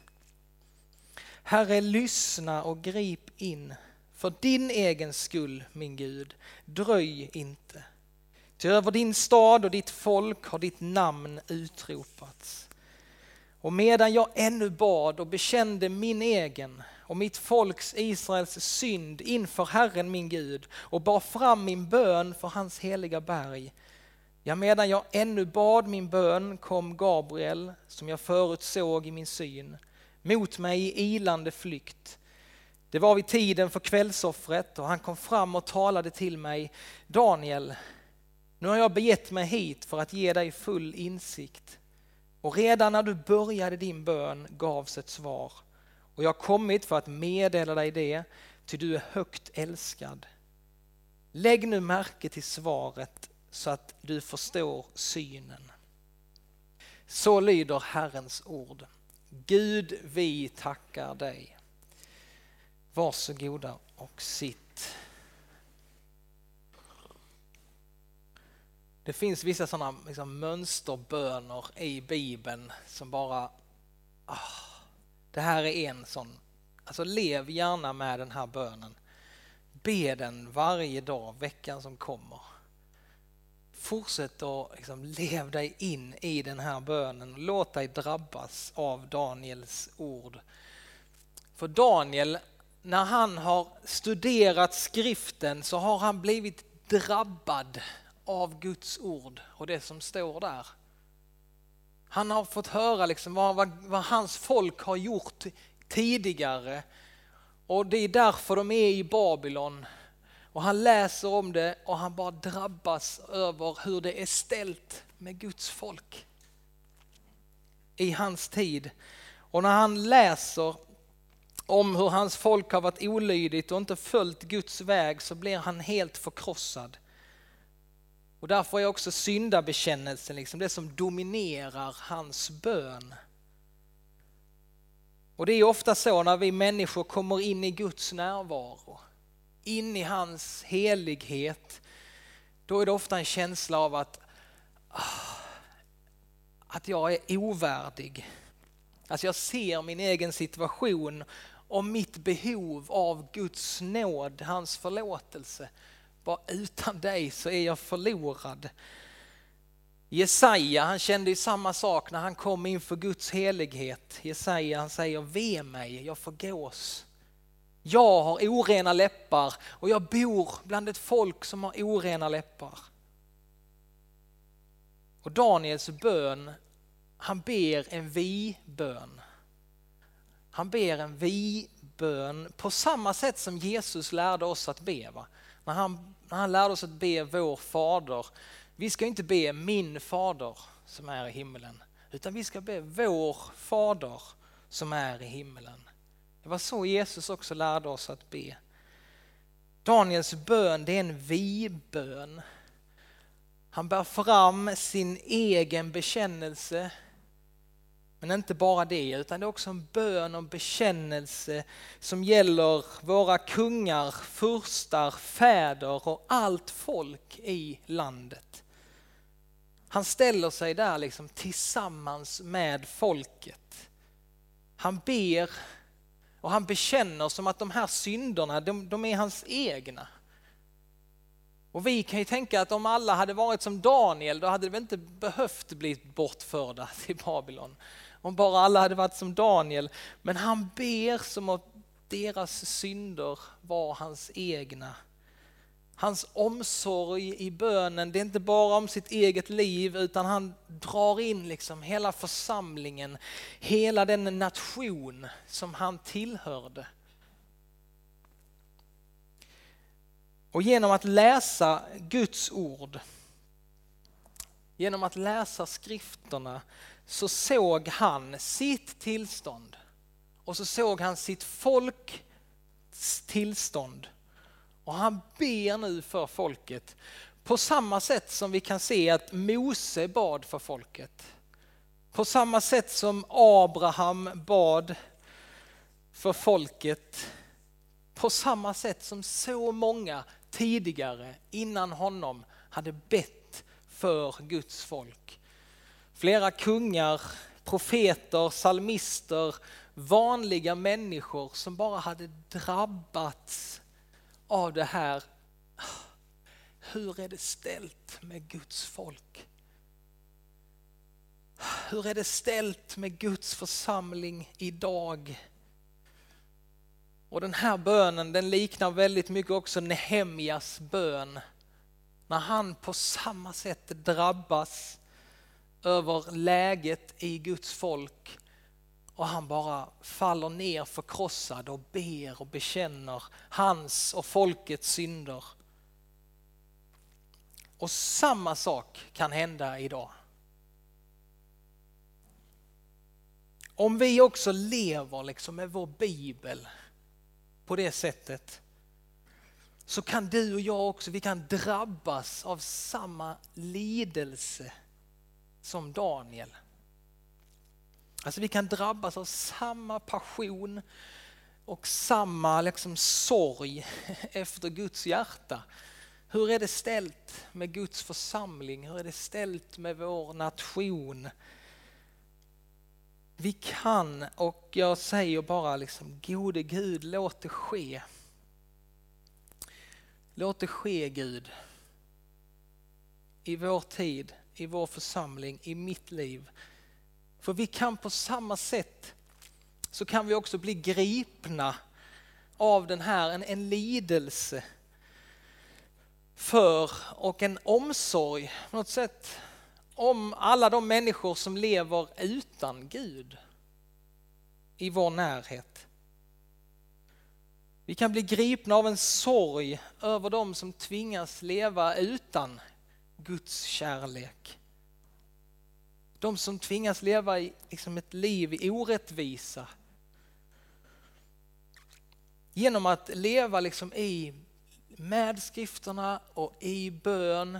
Herre, 1.43 1.81
lyssna 1.81 2.63
och 2.63 2.83
grip 2.83 3.31
in. 3.37 3.75
För 4.21 4.33
din 4.41 4.71
egen 4.71 5.13
skull, 5.13 5.65
min 5.73 5.97
Gud, 5.97 6.35
dröj 6.65 7.31
inte. 7.33 7.85
Ty 8.59 8.69
över 8.69 8.91
din 8.91 9.15
stad 9.15 9.65
och 9.65 9.71
ditt 9.71 9.91
folk 9.91 10.47
har 10.47 10.59
ditt 10.59 10.81
namn 10.81 11.41
utropats. 11.49 12.69
Och 13.61 13.73
medan 13.73 14.13
jag 14.13 14.29
ännu 14.35 14.71
bad 14.71 15.21
och 15.21 15.27
bekände 15.27 15.89
min 15.89 16.23
egen 16.23 16.83
och 16.99 17.17
mitt 17.17 17.37
folks 17.37 17.95
Israels 17.97 18.61
synd 18.61 19.21
inför 19.21 19.65
Herren 19.65 20.11
min 20.11 20.29
Gud 20.29 20.67
och 20.73 21.01
bar 21.01 21.21
fram 21.21 21.65
min 21.65 21.89
bön 21.89 22.35
för 22.35 22.49
hans 22.49 22.79
heliga 22.79 23.21
berg. 23.21 23.73
Ja, 24.43 24.55
medan 24.55 24.89
jag 24.89 25.05
ännu 25.13 25.45
bad 25.45 25.87
min 25.87 26.09
bön 26.09 26.57
kom 26.57 26.97
Gabriel, 26.97 27.73
som 27.89 28.09
jag 28.09 28.21
förutsåg 28.21 29.07
i 29.07 29.11
min 29.11 29.27
syn, 29.27 29.77
mot 30.23 30.59
mig 30.59 30.81
i 30.81 31.15
ilande 31.15 31.51
flykt. 31.51 32.20
Det 32.91 32.99
var 32.99 33.15
vid 33.15 33.27
tiden 33.27 33.71
för 33.71 33.81
kvällsoffret 33.81 34.79
och 34.79 34.87
han 34.87 34.99
kom 34.99 35.17
fram 35.17 35.55
och 35.55 35.67
talade 35.67 36.11
till 36.11 36.39
mig. 36.39 36.73
Daniel, 37.07 37.75
nu 38.59 38.69
har 38.69 38.77
jag 38.77 38.93
begett 38.93 39.31
mig 39.31 39.47
hit 39.47 39.85
för 39.85 39.99
att 39.99 40.13
ge 40.13 40.33
dig 40.33 40.53
full 40.53 40.95
insikt 40.95 41.79
och 42.41 42.57
redan 42.57 42.93
när 42.93 43.03
du 43.03 43.15
började 43.15 43.77
din 43.77 44.05
bön 44.05 44.47
gavs 44.51 44.99
ett 44.99 45.09
svar. 45.09 45.53
Och 46.15 46.25
jag 46.25 46.29
har 46.29 46.41
kommit 46.41 46.85
för 46.85 46.99
att 46.99 47.07
meddela 47.07 47.75
dig 47.75 47.91
det, 47.91 48.25
ty 48.67 48.77
du 48.77 48.95
är 48.95 49.03
högt 49.11 49.51
älskad. 49.55 50.27
Lägg 51.33 51.69
nu 51.69 51.81
märke 51.81 52.29
till 52.29 52.43
svaret 52.43 53.31
så 53.51 53.71
att 53.71 53.95
du 54.01 54.21
förstår 54.21 54.87
synen. 54.95 55.73
Så 57.07 57.41
lyder 57.41 57.81
Herrens 57.81 58.43
ord. 58.47 58.87
Gud, 59.47 59.99
vi 60.05 60.49
tackar 60.49 61.15
dig. 61.15 61.60
Varsågoda 62.95 63.79
och 63.97 64.23
sitt. 64.23 64.97
Det 69.05 69.13
finns 69.13 69.45
vissa 69.45 69.67
sådana 69.67 69.95
liksom, 70.07 70.39
mönsterböner 70.39 71.65
i 71.81 72.01
Bibeln 72.01 72.73
som 72.87 73.11
bara... 73.11 73.51
Ah, 74.27 74.37
det 75.33 75.41
här 75.41 75.65
är 75.65 75.91
en 75.91 76.07
sån. 76.07 76.39
Alltså 76.85 77.05
lev 77.05 77.51
gärna 77.51 77.93
med 77.93 78.19
den 78.19 78.31
här 78.31 78.47
bönen. 78.47 78.95
Be 79.73 80.15
den 80.15 80.53
varje 80.53 81.01
dag, 81.01 81.35
veckan 81.39 81.83
som 81.83 81.97
kommer. 81.97 82.41
Fortsätt 83.73 84.43
att 84.43 84.71
liksom, 84.77 85.05
lev 85.05 85.51
dig 85.51 85.75
in 85.79 86.15
i 86.21 86.43
den 86.43 86.61
här 86.61 86.81
bönen. 86.81 87.35
Låt 87.39 87.73
dig 87.73 87.89
drabbas 87.89 88.73
av 88.75 89.09
Daniels 89.09 89.91
ord. 89.97 90.41
För 91.57 91.69
Daniel, 91.69 92.39
när 92.83 93.05
han 93.05 93.39
har 93.39 93.69
studerat 93.85 94.75
skriften 94.75 95.63
så 95.63 95.79
har 95.79 95.99
han 95.99 96.21
blivit 96.21 96.89
drabbad 96.89 97.81
av 98.25 98.61
Guds 98.61 98.99
ord 98.99 99.41
och 99.57 99.67
det 99.67 99.81
som 99.81 100.01
står 100.01 100.41
där. 100.41 100.67
Han 102.09 102.31
har 102.31 102.45
fått 102.45 102.67
höra 102.67 103.07
liksom 103.07 103.35
vad, 103.35 103.57
vad, 103.57 103.69
vad, 103.69 104.03
hans 104.03 104.37
folk 104.37 104.81
har 104.81 104.97
gjort 104.97 105.45
tidigare 105.89 106.83
och 107.67 107.87
det 107.87 107.97
är 107.97 108.09
därför 108.09 108.57
de 108.57 108.71
är 108.71 108.89
i 108.89 109.05
Babylon. 109.05 109.87
Och 110.53 110.63
han 110.63 110.83
läser 110.83 111.29
om 111.29 111.53
det 111.53 111.79
och 111.85 111.99
han 111.99 112.15
bara 112.15 112.31
drabbas 112.31 113.19
över 113.19 113.79
hur 113.85 114.01
det 114.01 114.23
är 114.23 114.27
ställt 114.27 115.03
med 115.19 115.39
Guds 115.39 115.71
folk 115.71 116.27
i 117.97 118.11
hans 118.11 118.49
tid. 118.49 118.91
Och 119.37 119.63
när 119.63 119.71
han 119.71 120.09
läser 120.09 120.75
om 121.71 121.97
hur 121.97 122.09
hans 122.09 122.37
folk 122.37 122.73
har 122.73 122.81
varit 122.81 123.03
olydigt 123.03 123.73
och 123.73 123.79
inte 123.79 123.97
följt 123.97 124.43
Guds 124.43 124.81
väg 124.81 125.23
så 125.23 125.35
blir 125.35 125.59
han 125.59 125.81
helt 125.81 126.19
förkrossad. 126.19 126.97
Och 128.41 128.49
därför 128.49 128.81
är 128.81 128.87
också 128.87 129.13
syndabekännelsen 129.13 130.37
liksom 130.37 130.61
det 130.61 130.69
som 130.69 130.97
dominerar 130.97 131.97
hans 131.99 132.51
bön. 132.51 133.15
Och 135.37 135.47
det 135.47 135.53
är 135.53 135.65
ofta 135.65 135.95
så 135.95 136.23
när 136.23 136.37
vi 136.37 136.53
människor 136.53 137.05
kommer 137.05 137.41
in 137.41 137.65
i 137.65 137.71
Guds 137.71 138.13
närvaro, 138.13 139.01
in 139.65 139.97
i 139.97 140.03
hans 140.03 140.63
helighet, 140.63 141.81
då 142.67 142.81
är 142.81 142.87
det 142.87 142.93
ofta 142.93 143.19
en 143.19 143.25
känsla 143.25 143.79
av 143.79 143.95
att, 143.95 144.21
ah, 144.89 145.03
att 146.67 146.89
jag 146.89 147.13
är 147.13 147.37
ovärdig. 147.37 148.31
Alltså 149.09 149.27
jag 149.27 149.35
ser 149.35 149.83
min 149.83 150.01
egen 150.01 150.33
situation 150.33 151.25
om 151.71 151.93
mitt 151.93 152.17
behov 152.17 152.93
av 152.93 153.33
Guds 153.33 153.81
nåd, 153.81 154.43
hans 154.43 154.77
förlåtelse. 154.77 155.69
Bara 156.25 156.39
utan 156.49 157.01
dig 157.01 157.31
så 157.31 157.51
är 157.51 157.65
jag 157.65 157.79
förlorad. 157.79 158.69
Jesaja 160.09 160.85
han 160.85 160.99
kände 160.99 161.31
ju 161.31 161.37
samma 161.37 161.73
sak 161.73 162.11
när 162.11 162.21
han 162.21 162.35
kom 162.35 162.67
inför 162.67 162.97
Guds 162.97 163.31
helighet. 163.31 164.19
Jesaja 164.23 164.79
han 164.79 164.91
säger 164.91 165.21
ve 165.21 165.63
mig, 165.63 166.05
jag 166.05 166.19
förgås. 166.19 167.07
Jag 167.83 168.23
har 168.23 168.39
orena 168.49 168.93
läppar 168.93 169.55
och 169.63 169.89
jag 169.89 170.03
bor 170.03 170.49
bland 170.65 170.89
ett 170.89 170.99
folk 170.99 171.45
som 171.45 171.65
har 171.65 171.73
orena 171.73 172.29
läppar. 172.29 172.79
Och 175.23 175.33
Daniels 175.33 175.91
bön, 175.91 176.51
han 177.17 177.41
ber 177.41 177.95
en 177.95 178.11
vi-bön. 178.11 179.21
Han 180.51 180.71
ber 180.71 180.99
en 180.99 181.17
vi-bön 181.17 182.53
på 182.57 182.71
samma 182.71 183.15
sätt 183.15 183.39
som 183.39 183.59
Jesus 183.59 184.13
lärde 184.13 184.45
oss 184.45 184.69
att 184.69 184.81
be. 184.81 185.11
Va? 185.11 185.27
När 185.65 185.75
han, 185.75 186.15
när 186.29 186.39
han 186.39 186.53
lärde 186.53 186.73
oss 186.73 186.85
att 186.85 186.91
be 186.91 187.25
vår 187.25 187.57
fader, 187.57 188.27
vi 188.77 188.91
ska 188.91 189.07
inte 189.07 189.23
be 189.23 189.53
min 189.53 190.01
fader 190.01 190.59
som 190.87 191.09
är 191.09 191.29
i 191.29 191.31
himmelen, 191.31 191.83
utan 192.11 192.35
vi 192.35 192.45
ska 192.45 192.61
be 192.61 192.81
vår 192.81 193.37
fader 193.57 194.23
som 194.69 194.93
är 194.93 195.23
i 195.23 195.27
himmelen. 195.27 195.89
Det 196.43 196.49
var 196.49 196.59
så 196.59 196.87
Jesus 196.87 197.31
också 197.31 197.55
lärde 197.55 197.89
oss 197.89 198.11
att 198.11 198.31
be. 198.31 198.57
Daniels 199.83 200.35
bön 200.35 200.85
det 200.85 200.93
är 200.93 201.01
en 201.01 201.19
vi-bön. 201.19 202.43
Han 203.71 203.89
bär 203.89 204.05
fram 204.05 204.71
sin 204.77 205.17
egen 205.25 205.93
bekännelse. 205.93 206.91
Men 208.21 208.31
inte 208.31 208.55
bara 208.55 208.85
det, 208.85 209.11
utan 209.11 209.41
det 209.41 209.45
är 209.45 209.49
också 209.49 209.71
en 209.71 209.89
bön 209.93 210.35
och 210.35 210.43
bekännelse 210.43 211.65
som 212.01 212.25
gäller 212.25 212.85
våra 213.07 213.39
kungar, 213.39 214.11
furstar, 214.11 215.11
fäder 215.11 216.09
och 216.09 216.27
allt 216.29 216.71
folk 216.71 217.39
i 217.39 217.81
landet. 217.87 218.63
Han 219.89 220.05
ställer 220.05 220.51
sig 220.51 220.75
där 220.75 220.99
liksom 220.99 221.29
tillsammans 221.29 222.41
med 222.41 222.89
folket. 222.89 223.89
Han 224.77 225.01
ber 225.07 225.51
och 226.41 226.51
han 226.51 226.65
bekänner 226.65 227.29
som 227.29 227.47
att 227.47 227.59
de 227.59 227.71
här 227.71 227.87
synderna, 227.87 228.61
de, 228.61 228.89
de 228.89 229.05
är 229.05 229.17
hans 229.17 229.45
egna. 229.47 230.09
Och 231.73 231.87
vi 231.87 232.03
kan 232.03 232.19
ju 232.19 232.25
tänka 232.25 232.61
att 232.61 232.73
om 232.73 232.87
alla 232.87 233.15
hade 233.15 233.35
varit 233.35 233.63
som 233.63 233.81
Daniel, 233.81 234.41
då 234.41 234.47
hade 234.47 234.69
vi 234.69 234.77
inte 234.77 234.97
behövt 234.97 235.73
bli 235.73 236.01
bortförda 236.15 236.89
till 237.07 237.17
Babylon. 237.17 237.77
Om 238.23 238.35
bara 238.35 238.61
alla 238.61 238.81
hade 238.81 238.95
varit 238.95 239.17
som 239.17 239.35
Daniel. 239.35 239.91
Men 240.23 240.37
han 240.37 240.71
ber 240.77 241.19
som 241.19 241.49
att 241.49 241.67
deras 242.09 242.67
synder 242.67 243.39
var 243.61 243.95
hans 243.95 244.31
egna. 244.35 244.95
Hans 245.95 246.27
omsorg 246.33 247.43
i 247.43 247.51
bönen, 247.51 248.13
det 248.13 248.19
är 248.19 248.25
inte 248.25 248.41
bara 248.41 248.77
om 248.77 248.89
sitt 248.89 249.11
eget 249.11 249.51
liv 249.51 249.97
utan 249.97 250.27
han 250.27 250.55
drar 250.67 251.21
in 251.21 251.49
liksom 251.49 251.83
hela 251.83 252.13
församlingen, 252.13 253.19
hela 253.61 254.05
den 254.05 254.39
nation 254.39 255.27
som 255.47 255.75
han 255.75 255.99
tillhörde. 255.99 256.87
Och 260.53 260.63
genom 260.63 260.91
att 260.91 261.05
läsa 261.05 261.83
Guds 261.99 262.51
ord, 262.51 262.99
genom 264.77 265.03
att 265.03 265.17
läsa 265.17 265.67
skrifterna 265.67 266.61
så 267.11 267.29
såg 267.29 267.89
han 267.89 268.39
sitt 268.39 268.99
tillstånd 268.99 269.77
och 270.45 270.57
så 270.57 270.65
såg 270.65 271.01
han 271.01 271.17
sitt 271.17 271.45
folks 271.45 273.21
tillstånd. 273.27 274.07
Och 274.85 274.95
han 274.95 275.21
ber 275.39 275.79
nu 275.79 276.03
för 276.03 276.27
folket 276.27 276.97
på 277.45 277.57
samma 277.57 278.01
sätt 278.01 278.31
som 278.31 278.51
vi 278.51 278.61
kan 278.61 278.81
se 278.81 279.11
att 279.11 279.33
Mose 279.33 280.09
bad 280.09 280.45
för 280.45 280.59
folket. 280.59 281.23
På 282.13 282.25
samma 282.25 282.61
sätt 282.61 282.91
som 282.91 283.25
Abraham 283.29 284.31
bad 284.47 284.95
för 286.13 286.33
folket. 286.33 287.27
På 288.15 288.31
samma 288.31 288.75
sätt 288.75 289.05
som 289.05 289.23
så 289.23 289.73
många 289.73 290.25
tidigare 290.51 291.35
innan 291.51 291.93
honom 291.93 292.45
hade 292.71 292.93
bett 292.93 293.65
för 293.89 294.35
Guds 294.43 294.85
folk. 294.85 295.40
Flera 296.21 296.51
kungar, 296.51 297.23
profeter, 297.65 298.51
salmister, 298.51 299.55
vanliga 299.95 300.75
människor 300.75 301.51
som 301.55 301.77
bara 301.77 301.99
hade 301.99 302.27
drabbats 302.27 303.81
av 304.49 304.73
det 304.73 304.85
här. 304.85 305.23
Hur 306.81 307.21
är 307.21 307.29
det 307.29 307.41
ställt 307.41 308.23
med 308.23 308.49
Guds 308.49 308.85
folk? 308.85 309.49
Hur 311.91 312.07
är 312.07 312.15
det 312.15 312.25
ställt 312.25 312.97
med 312.97 313.19
Guds 313.19 313.55
församling 313.55 314.53
idag? 314.59 315.49
Och 317.29 317.41
den 317.41 317.55
här 317.55 317.77
bönen 317.77 318.33
den 318.33 318.51
liknar 318.51 318.91
väldigt 318.91 319.29
mycket 319.29 319.53
också 319.53 319.81
Nehemjas 319.81 320.81
bön. 320.81 321.41
När 322.27 322.39
han 322.39 322.75
på 322.75 322.93
samma 322.93 323.53
sätt 323.53 323.89
drabbas 323.89 325.00
över 325.83 326.33
läget 326.33 327.15
i 327.23 327.39
Guds 327.39 327.73
folk 327.73 328.39
och 329.15 329.27
han 329.27 329.49
bara 329.49 329.89
faller 330.01 330.49
ner 330.49 330.85
förkrossad 330.85 331.69
och 331.69 331.81
ber 331.93 332.41
och 332.41 332.47
bekänner 332.47 333.23
hans 333.33 334.15
och 334.15 334.27
folkets 334.27 334.93
synder. 334.93 335.45
Och 337.79 337.91
samma 337.91 338.55
sak 338.55 339.01
kan 339.13 339.33
hända 339.33 339.81
idag. 339.81 340.11
Om 343.75 343.99
vi 343.99 344.21
också 344.21 344.53
lever 344.53 345.23
liksom 345.23 345.57
med 345.57 345.73
vår 345.73 345.87
bibel 345.87 346.69
på 347.67 347.77
det 347.77 347.93
sättet 347.93 348.61
så 349.85 350.03
kan 350.03 350.27
du 350.27 350.55
och 350.55 350.61
jag 350.61 350.89
också, 350.89 351.11
vi 351.11 351.21
kan 351.21 351.47
drabbas 351.49 352.47
av 352.47 352.59
samma 352.59 353.37
lidelse 353.55 354.73
som 355.63 355.93
Daniel. 355.93 356.57
Alltså 358.25 358.41
vi 358.41 358.49
kan 358.49 358.67
drabbas 358.67 359.17
av 359.17 359.25
samma 359.25 360.01
passion 360.01 360.83
och 361.65 361.87
samma 361.87 362.61
liksom 362.61 362.97
sorg 362.97 363.87
efter 364.33 364.69
Guds 364.69 365.07
hjärta. 365.07 365.63
Hur 366.29 366.51
är 366.51 366.59
det 366.59 366.69
ställt 366.69 367.47
med 367.53 367.73
Guds 367.73 368.03
församling? 368.03 368.89
Hur 368.89 368.99
är 368.99 369.05
det 369.05 369.13
ställt 369.13 369.79
med 369.79 369.97
vår 369.97 370.35
nation? 370.35 371.29
Vi 373.37 373.53
kan, 373.53 374.25
och 374.35 374.69
jag 374.73 374.99
säger 374.99 375.43
bara 375.43 375.77
liksom, 375.77 376.21
gode 376.27 376.63
Gud, 376.63 377.05
låt 377.05 377.41
det 377.41 377.49
ske. 377.49 378.03
Låt 380.35 380.59
det 380.59 380.67
ske 380.67 381.09
Gud. 381.09 381.51
I 383.45 383.57
vår 383.57 383.81
tid, 383.81 384.35
i 384.61 384.67
vår 384.67 384.87
församling, 384.87 385.59
i 385.63 385.75
mitt 385.75 386.11
liv. 386.11 386.51
För 387.41 387.53
vi 387.53 387.67
kan 387.67 387.97
på 387.97 388.11
samma 388.11 388.57
sätt 388.57 389.15
så 389.91 390.05
kan 390.05 390.27
vi 390.27 390.35
också 390.35 390.59
bli 390.59 390.75
gripna 390.75 391.75
av 392.57 392.87
den 392.87 393.01
här, 393.01 393.31
en, 393.31 393.43
en 393.43 393.69
lidelse 393.69 394.65
för 396.35 396.91
och 397.15 397.43
en 397.43 397.59
omsorg 397.63 398.53
på 398.71 398.77
något 398.77 398.89
sätt 398.89 399.29
om 399.95 400.35
alla 400.35 400.71
de 400.71 400.87
människor 400.87 401.35
som 401.35 401.57
lever 401.57 402.09
utan 402.19 402.89
Gud 402.89 403.37
i 404.77 404.91
vår 404.91 405.11
närhet. 405.11 405.87
Vi 407.85 407.95
kan 407.95 408.13
bli 408.13 408.23
gripna 408.23 408.75
av 408.75 408.87
en 408.87 408.97
sorg 408.97 409.81
över 410.03 410.31
dem 410.31 410.55
som 410.55 410.73
tvingas 410.73 411.43
leva 411.43 411.95
utan 411.97 412.61
Guds 413.25 413.63
kärlek. 413.63 414.59
De 416.19 416.37
som 416.37 416.59
tvingas 416.59 417.03
leva 417.03 417.41
i 417.41 417.53
liksom 417.71 417.99
ett 417.99 418.15
liv 418.15 418.55
i 418.55 418.71
orättvisa. 418.71 419.69
Genom 422.53 422.87
att 422.87 423.11
leva 423.15 423.61
liksom 423.61 423.93
i 423.93 424.35
medskrifterna 424.87 426.21
och 426.35 426.57
i 426.61 426.91
bön 426.91 427.59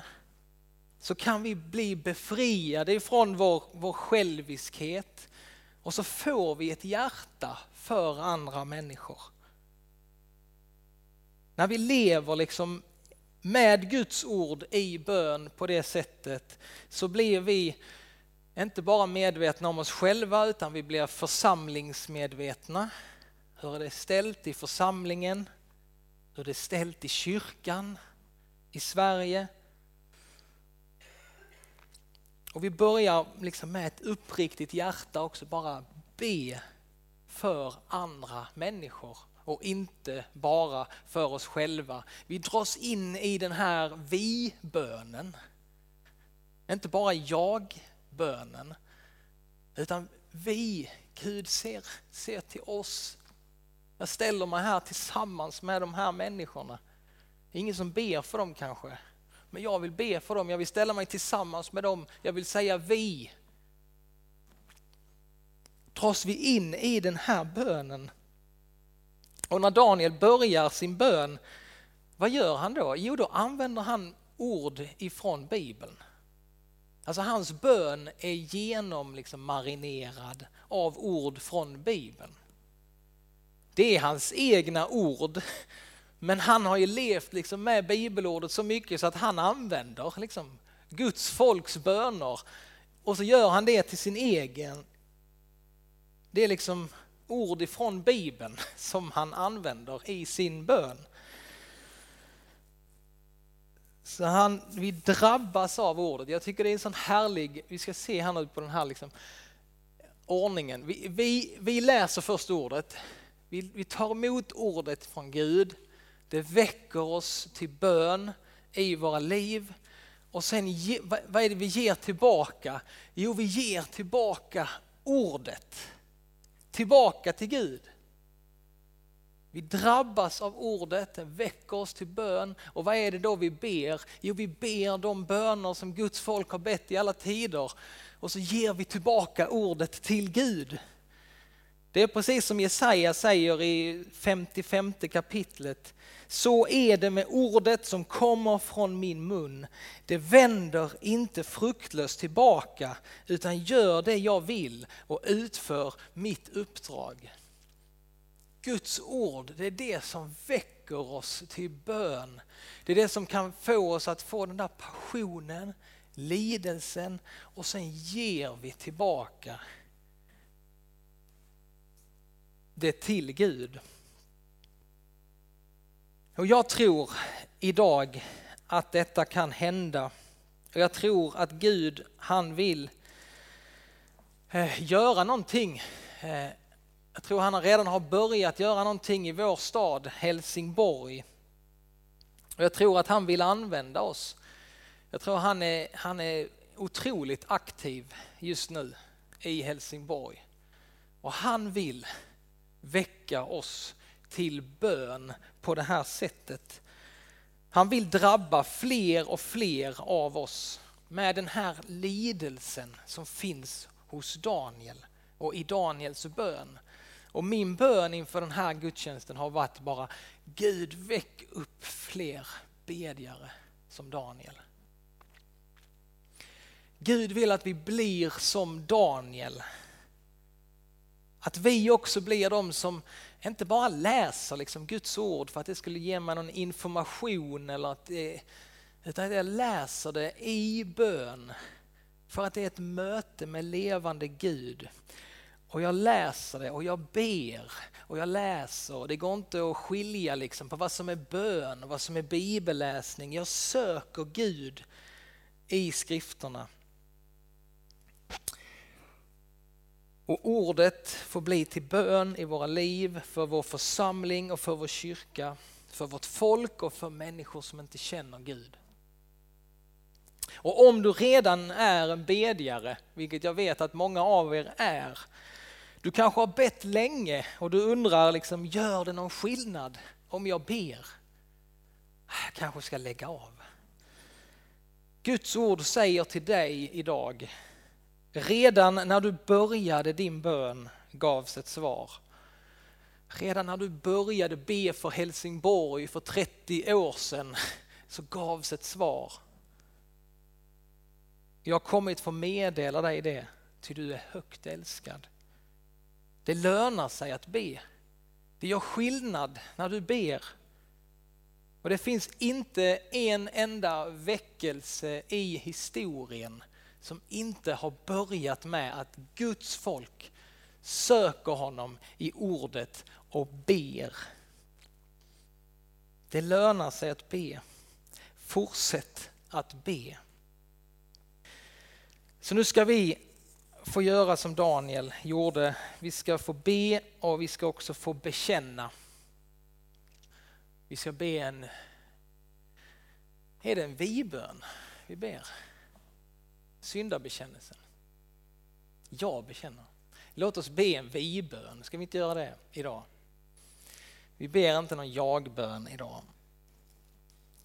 så 1.01 1.15
kan 1.15 1.43
vi 1.43 1.55
bli 1.55 1.97
befriade 1.97 2.93
ifrån 2.93 3.37
vår, 3.37 3.63
vår 3.73 3.93
själviskhet 3.93 5.29
och 5.83 5.95
så 5.95 6.05
får 6.05 6.55
vi 6.55 6.71
ett 6.71 6.85
hjärta 6.85 7.59
för 7.75 8.21
andra 8.21 8.65
människor. 8.65 9.21
När 11.55 11.67
vi 11.67 11.79
lever 11.79 12.37
liksom 12.37 12.83
med 13.43 13.91
Guds 13.91 14.25
ord 14.25 14.65
i 14.71 14.99
bön 14.99 15.51
på 15.57 15.67
det 15.67 15.83
sättet 15.83 16.59
så 16.89 17.09
blir 17.09 17.41
vi 17.41 17.77
inte 18.55 18.83
bara 18.83 19.07
medvetna 19.07 19.69
om 19.69 19.79
oss 19.79 19.91
själva 19.91 20.47
utan 20.47 20.73
vi 20.73 20.83
blir 20.83 21.07
församlingsmedvetna. 21.07 22.91
Hur 23.61 23.75
är 23.75 23.79
det 23.79 23.91
ställt 23.91 24.47
i 24.47 24.55
församlingen? 24.55 25.49
Hur 26.35 26.41
är 26.41 26.45
det 26.45 26.55
ställt 26.55 27.05
i 27.05 27.09
kyrkan 27.09 27.99
i 28.73 28.81
Sverige? 28.81 29.49
Och 32.53 32.65
vi 32.65 32.71
börjar 32.71 33.27
liksom 33.41 33.73
med 33.73 33.87
ett 33.87 34.01
uppriktigt 34.01 34.75
hjärta 34.75 35.23
också 35.23 35.47
bara 35.47 35.85
be 36.17 36.63
för 37.27 37.75
andra 37.89 38.47
människor 38.55 39.19
och 39.51 39.63
inte 39.63 40.25
bara 40.33 40.87
för 41.07 41.25
oss 41.25 41.47
själva. 41.47 42.05
Vi 42.27 42.39
dras 42.39 42.77
in 42.77 43.17
i 43.17 43.39
den 43.39 43.53
här 43.53 44.01
vi-bönen. 44.09 45.37
Inte 46.71 46.89
bara 46.89 47.13
jag-bönen, 47.15 48.75
utan 49.77 50.09
vi, 50.31 50.91
Gud 51.15 51.49
ser, 51.49 51.85
ser 52.11 52.41
till 52.41 52.61
oss. 52.67 53.19
Jag 53.99 54.09
ställer 54.09 54.47
mig 54.47 54.63
här 54.63 54.81
tillsammans 54.81 55.63
med 55.63 55.83
de 55.83 55.95
här 55.95 56.13
människorna. 56.13 56.79
Ingen 57.53 57.75
som 57.75 57.93
ber 57.93 58.23
för 58.23 58.39
dem 58.39 58.55
kanske, 58.55 58.99
men 59.51 59.63
jag 59.63 59.79
vill 59.79 59.93
be 59.93 60.21
för 60.21 60.35
dem, 60.35 60.51
jag 60.51 60.59
vill 60.59 60.67
ställa 60.67 60.93
mig 60.93 61.07
tillsammans 61.07 61.73
med 61.73 61.83
dem, 61.83 62.07
jag 62.23 62.33
vill 62.33 62.47
säga 62.47 62.79
vi. 62.79 63.33
Dras 65.93 66.25
vi 66.25 66.35
in 66.35 66.75
i 66.75 67.01
den 67.01 67.17
här 67.17 67.45
bönen. 67.45 68.11
Och 69.51 69.61
när 69.61 69.71
Daniel 69.71 70.13
börjar 70.13 70.69
sin 70.69 70.97
bön, 70.97 71.39
vad 72.17 72.31
gör 72.31 72.57
han 72.57 72.75
då? 72.75 72.95
Jo, 72.97 73.17
då 73.17 73.27
använder 73.27 73.83
han 73.83 74.15
ord 74.37 74.89
ifrån 74.99 75.47
Bibeln. 75.47 75.97
Alltså 77.05 77.23
hans 77.23 77.53
bön 77.53 78.11
är 78.19 78.33
genom 78.33 79.15
liksom 79.15 79.41
marinerad 79.41 80.47
av 80.69 80.99
ord 80.99 81.41
från 81.41 81.83
Bibeln. 81.83 82.35
Det 83.75 83.97
är 83.97 84.01
hans 84.01 84.33
egna 84.37 84.89
ord, 84.89 85.41
men 86.19 86.41
han 86.41 86.67
har 86.67 86.77
ju 86.77 86.87
levt 86.87 87.33
liksom 87.33 87.63
med 87.63 87.87
bibelordet 87.87 88.51
så 88.51 88.63
mycket 88.63 89.01
så 89.01 89.07
att 89.07 89.17
han 89.17 89.39
använder 89.39 90.15
liksom 90.17 90.59
Guds 90.89 91.31
folks 91.31 91.77
böner 91.77 92.41
och 93.05 93.17
så 93.17 93.23
gör 93.23 93.49
han 93.49 93.65
det 93.65 93.83
till 93.83 93.99
sin 93.99 94.17
egen. 94.17 94.85
Det 96.31 96.45
är 96.45 96.49
liksom 96.49 96.89
ord 97.31 97.63
ifrån 97.63 98.03
Bibeln 98.03 98.57
som 98.77 99.11
han 99.11 99.35
använder 99.35 100.11
i 100.11 100.27
sin 100.27 100.67
bön. 100.67 100.97
Så 104.03 104.25
han, 104.25 104.61
vi 104.71 104.91
drabbas 104.91 105.79
av 105.79 106.01
ordet. 106.01 106.29
Jag 106.29 106.43
tycker 106.43 106.65
det 106.65 106.71
är 106.71 106.73
en 106.73 106.79
sån 106.79 106.95
härlig, 106.95 107.65
vi 107.69 107.79
ska 107.79 107.95
se 107.95 108.23
här 108.23 108.33
nu 108.33 108.47
på 108.47 108.61
den 108.61 108.71
här 108.71 108.85
liksom, 108.85 109.11
ordningen. 110.27 110.87
Vi, 110.87 111.07
vi, 111.09 111.57
vi 111.61 111.81
läser 111.81 112.23
först 112.23 112.51
ordet, 112.51 112.97
vi, 113.49 113.71
vi 113.75 113.85
tar 113.85 114.11
emot 114.11 114.53
ordet 114.53 115.07
från 115.07 115.31
Gud, 115.31 115.75
det 116.29 116.41
väcker 116.41 117.01
oss 117.01 117.49
till 117.55 117.69
bön 117.69 118.31
i 118.73 118.97
våra 118.97 119.19
liv. 119.19 119.75
Och 120.31 120.45
sen, 120.45 120.67
vad 121.27 121.43
är 121.43 121.49
det 121.49 121.55
vi 121.55 121.67
ger 121.67 121.95
tillbaka? 121.95 122.81
Jo, 123.15 123.33
vi 123.33 123.45
ger 123.45 123.83
tillbaka 123.83 124.69
ordet. 125.05 125.77
Tillbaka 126.71 127.33
till 127.33 127.49
Gud. 127.49 127.81
Vi 129.51 129.61
drabbas 129.61 130.43
av 130.43 130.57
ordet, 130.57 131.15
det 131.15 131.25
väcker 131.25 131.77
oss 131.77 131.95
till 131.95 132.07
bön. 132.07 132.55
Och 132.67 132.85
vad 132.85 132.97
är 132.97 133.11
det 133.11 133.19
då 133.19 133.37
vi 133.37 133.51
ber? 133.51 134.01
Jo, 134.21 134.35
vi 134.35 134.49
ber 134.49 134.99
de 134.99 135.25
böner 135.25 135.75
som 135.75 135.95
Guds 135.95 136.21
folk 136.21 136.51
har 136.51 136.59
bett 136.59 136.91
i 136.91 136.97
alla 136.97 137.13
tider. 137.13 137.73
Och 138.21 138.33
så 138.33 138.39
ger 138.39 138.75
vi 138.75 138.85
tillbaka 138.85 139.49
ordet 139.49 140.03
till 140.03 140.31
Gud. 140.31 140.79
Det 141.93 142.03
är 142.03 142.07
precis 142.07 142.47
som 142.47 142.61
Jesaja 142.61 143.15
säger 143.15 143.63
i 143.63 144.05
55 144.13 144.93
kapitlet. 144.93 145.95
Så 146.27 146.69
är 146.69 146.97
det 146.97 147.11
med 147.11 147.27
ordet 147.29 147.87
som 147.87 148.05
kommer 148.05 148.59
från 148.59 149.01
min 149.01 149.27
mun. 149.27 149.67
Det 150.07 150.17
vänder 150.17 150.93
inte 151.01 151.45
fruktlöst 151.45 152.21
tillbaka 152.21 152.97
utan 153.27 153.59
gör 153.59 154.03
det 154.03 154.17
jag 154.17 154.41
vill 154.41 154.87
och 155.07 155.21
utför 155.25 155.95
mitt 156.15 156.49
uppdrag. 156.49 157.33
Guds 158.63 159.01
ord, 159.01 159.53
det 159.57 159.67
är 159.67 159.71
det 159.71 160.05
som 160.05 160.35
väcker 160.47 160.99
oss 160.99 161.45
till 161.49 161.71
bön. 161.71 162.41
Det 162.85 162.93
är 162.93 162.97
det 162.97 163.09
som 163.09 163.27
kan 163.27 163.53
få 163.61 163.95
oss 163.95 164.09
att 164.09 164.23
få 164.23 164.47
den 164.47 164.57
där 164.57 164.69
passionen, 164.69 165.75
lidelsen 166.15 167.19
och 167.39 167.67
sen 167.67 167.91
ger 167.91 168.59
vi 168.63 168.73
tillbaka 168.73 169.61
det 172.81 173.01
till 173.01 173.33
Gud. 173.33 173.81
Och 176.37 176.47
jag 176.47 176.69
tror 176.69 177.11
idag 177.61 178.25
att 178.67 178.93
detta 178.93 179.25
kan 179.25 179.53
hända. 179.53 180.11
Och 180.69 180.77
jag 180.77 180.93
tror 180.93 181.37
att 181.37 181.51
Gud, 181.51 182.05
han 182.17 182.55
vill 182.55 182.91
eh, 184.51 184.83
göra 184.83 185.25
någonting. 185.25 185.83
Eh, 186.21 186.49
jag 187.13 187.23
tror 187.23 187.41
han 187.41 187.63
redan 187.63 187.87
har 187.87 188.01
börjat 188.01 188.61
göra 188.61 188.85
någonting 188.85 189.29
i 189.29 189.33
vår 189.33 189.57
stad 189.57 190.07
Helsingborg. 190.07 191.25
Och 192.57 192.65
jag 192.65 192.73
tror 192.73 193.01
att 193.01 193.09
han 193.09 193.27
vill 193.27 193.43
använda 193.43 194.01
oss. 194.01 194.37
Jag 195.11 195.21
tror 195.21 195.37
han 195.37 195.63
är, 195.63 195.89
han 195.95 196.21
är 196.21 196.49
otroligt 196.77 197.45
aktiv 197.47 198.15
just 198.39 198.71
nu 198.71 198.95
i 199.41 199.63
Helsingborg. 199.63 200.47
Och 201.21 201.33
han 201.33 201.73
vill 201.73 202.07
väcka 202.81 203.43
oss 203.45 203.95
till 204.29 204.63
bön 204.63 205.33
på 205.61 205.75
det 205.75 205.83
här 205.83 206.03
sättet. 206.03 206.81
Han 207.71 207.89
vill 207.89 208.11
drabba 208.11 208.65
fler 208.65 209.31
och 209.31 209.41
fler 209.41 209.95
av 209.99 210.37
oss 210.37 210.81
med 211.09 211.35
den 211.35 211.49
här 211.49 211.77
lidelsen 211.87 212.97
som 213.07 213.27
finns 213.27 213.89
hos 214.07 214.35
Daniel 214.35 215.07
och 215.39 215.55
i 215.55 215.65
Daniels 215.65 216.27
bön. 216.27 216.79
Och 217.33 217.45
min 217.45 217.77
bön 217.77 218.15
inför 218.15 218.41
den 218.41 218.51
här 218.51 218.75
gudstjänsten 218.75 219.37
har 219.37 219.51
varit 219.51 219.81
bara 219.81 220.09
Gud 220.45 220.95
väck 220.95 221.45
upp 221.51 221.85
fler 221.85 222.47
bedjare 222.87 223.51
som 223.89 224.11
Daniel. 224.11 224.55
Gud 226.99 227.33
vill 227.33 227.51
att 227.51 227.67
vi 227.67 227.75
blir 227.75 228.33
som 228.39 228.87
Daniel. 228.87 229.63
Att 231.41 231.57
vi 231.57 231.91
också 231.91 232.21
blir 232.21 232.51
de 232.51 232.73
som 232.73 233.03
inte 233.45 233.65
bara 233.65 233.89
läser 233.89 234.57
liksom 234.57 234.87
Guds 234.87 235.19
ord 235.19 235.51
för 235.51 235.61
att 235.61 235.67
det 235.67 235.75
skulle 235.75 235.99
ge 235.99 236.21
mig 236.21 236.35
någon 236.35 236.51
information 236.51 237.71
eller 237.71 237.93
att 237.93 238.07
det, 238.07 238.41
utan 239.05 239.25
att 239.25 239.33
jag 239.33 239.47
läser 239.47 240.13
det 240.13 240.33
i 240.39 240.85
bön 240.85 241.53
för 242.29 242.45
att 242.45 242.55
det 242.55 242.63
är 242.63 242.67
ett 242.67 242.79
möte 242.79 243.47
med 243.47 243.65
levande 243.65 244.29
Gud. 244.29 244.89
Och 245.69 245.83
jag 245.83 245.95
läser 245.95 246.59
det 246.59 246.71
och 246.71 246.85
jag 246.85 246.99
ber 246.99 247.73
och 247.99 248.19
jag 248.19 248.29
läser. 248.29 249.09
Det 249.09 249.17
går 249.17 249.35
inte 249.35 249.71
att 249.71 249.77
skilja 249.77 250.35
liksom 250.35 250.69
på 250.69 250.77
vad 250.77 250.93
som 250.93 251.09
är 251.09 251.17
bön 251.17 251.83
och 251.83 251.89
vad 251.89 252.01
som 252.01 252.17
är 252.17 252.23
bibelläsning. 252.23 253.33
Jag 253.33 253.47
söker 253.47 254.25
Gud 254.25 254.85
i 255.69 255.93
skrifterna. 255.93 256.67
Och 260.31 260.41
ordet 260.43 261.09
får 261.09 261.41
bli 261.41 261.65
till 261.65 261.83
bön 261.83 262.37
i 262.39 262.45
våra 262.45 262.67
liv, 262.67 263.21
för 263.25 263.47
vår 263.47 263.63
församling 263.63 264.53
och 264.53 264.61
för 264.61 264.77
vår 264.77 264.87
kyrka, 264.87 265.57
för 265.89 266.07
vårt 266.07 266.27
folk 266.27 266.83
och 266.83 266.93
för 266.93 267.11
människor 267.11 267.63
som 267.63 267.81
inte 267.81 267.99
känner 267.99 268.39
Gud. 268.39 268.77
Och 270.55 270.89
om 270.89 271.03
du 271.03 271.13
redan 271.13 271.71
är 271.71 272.09
en 272.09 272.25
bedjare, 272.25 272.97
vilket 273.15 273.45
jag 273.45 273.55
vet 273.55 273.81
att 273.81 273.95
många 273.95 274.23
av 274.23 274.57
er 274.57 274.75
är, 274.77 275.19
du 276.01 276.11
kanske 276.11 276.41
har 276.41 276.47
bett 276.47 276.85
länge 276.85 277.47
och 277.59 277.71
du 277.71 277.81
undrar, 277.81 278.33
liksom, 278.33 278.67
gör 278.67 279.05
det 279.05 279.13
någon 279.13 279.31
skillnad 279.31 279.99
om 280.29 280.47
jag 280.47 280.61
ber? 280.61 281.07
Jag 282.27 282.55
kanske 282.55 282.83
ska 282.83 282.99
lägga 282.99 283.29
av. 283.29 283.61
Guds 285.23 285.57
ord 285.57 285.81
säger 285.81 286.25
till 286.25 286.45
dig 286.45 286.91
idag, 286.93 287.51
redan 288.33 288.95
när 288.95 289.21
du 289.21 289.33
började 289.47 290.13
din 290.13 290.43
bön 290.43 290.89
gavs 291.13 291.59
ett 291.59 291.69
svar. 291.69 292.11
Redan 293.29 293.67
när 293.67 293.77
du 293.77 293.89
började 293.89 294.57
be 294.57 294.93
för 294.93 295.11
Helsingborg 295.11 296.07
för 296.07 296.21
30 296.21 296.95
år 296.95 297.13
sedan 297.13 297.57
så 298.09 298.23
gavs 298.23 298.73
ett 298.73 298.85
svar. 298.85 299.33
Jag 301.63 301.75
har 301.75 301.81
kommit 301.81 302.21
för 302.21 302.31
att 302.31 302.37
meddela 302.37 303.03
dig 303.03 303.21
det, 303.21 303.47
ty 303.81 303.95
du 303.95 304.15
är 304.15 304.25
högt 304.31 304.67
älskad. 304.67 305.27
Det 306.45 306.55
lönar 306.55 307.09
sig 307.09 307.33
att 307.33 307.47
be. 307.47 307.81
Det 308.61 308.69
gör 308.69 308.81
skillnad 308.81 309.59
när 309.77 309.89
du 309.89 310.01
ber. 310.01 310.45
Och 311.83 311.89
det 311.89 311.99
finns 311.99 312.31
inte 312.39 312.97
en 313.11 313.49
enda 313.53 314.09
väckelse 314.09 315.23
i 315.29 315.57
historien 315.57 316.63
som 317.01 317.21
inte 317.29 317.73
har 317.73 317.93
börjat 318.07 318.65
med 318.65 319.01
att 319.01 319.17
Guds 319.35 319.77
folk 319.77 320.33
söker 320.81 321.53
honom 321.53 321.99
i 322.19 322.33
ordet 322.35 323.05
och 323.31 323.47
ber. 323.47 324.17
Det 326.31 326.41
lönar 326.41 326.91
sig 326.91 327.11
att 327.11 327.29
be. 327.29 327.61
Fortsätt 328.39 329.31
att 329.49 329.85
be. 329.85 330.19
Så 332.41 332.55
nu 332.55 332.65
ska 332.65 332.85
vi 332.85 333.19
få 333.83 334.03
göra 334.03 334.37
som 334.37 334.55
Daniel 334.55 335.15
gjorde. 335.23 335.77
Vi 335.99 336.11
ska 336.11 336.39
få 336.39 336.53
be 336.53 337.01
och 337.21 337.43
vi 337.43 337.49
ska 337.49 337.67
också 337.67 337.95
få 337.95 338.13
bekänna. 338.13 338.91
Vi 340.89 340.97
ska 340.97 341.13
be 341.13 341.39
en... 341.39 341.67
Är 343.63 343.77
det 343.77 343.85
en 343.85 343.97
vibön 343.97 344.65
vi 345.07 345.17
ber? 345.17 345.47
Syndabekännelsen. 346.81 347.77
Jag 349.09 349.45
bekänner. 349.45 349.85
Låt 350.35 350.57
oss 350.57 350.71
be 350.71 350.85
en 350.85 351.09
Vi-bön. 351.09 351.85
Ska 351.85 351.97
vi 351.97 352.03
inte 352.03 352.19
göra 352.19 352.35
det 352.35 352.55
idag? 352.73 353.03
Vi 354.37 354.49
ber 354.49 354.79
inte 354.79 354.97
någon 354.97 355.13
Jag-bön 355.13 355.89
idag. 355.89 356.23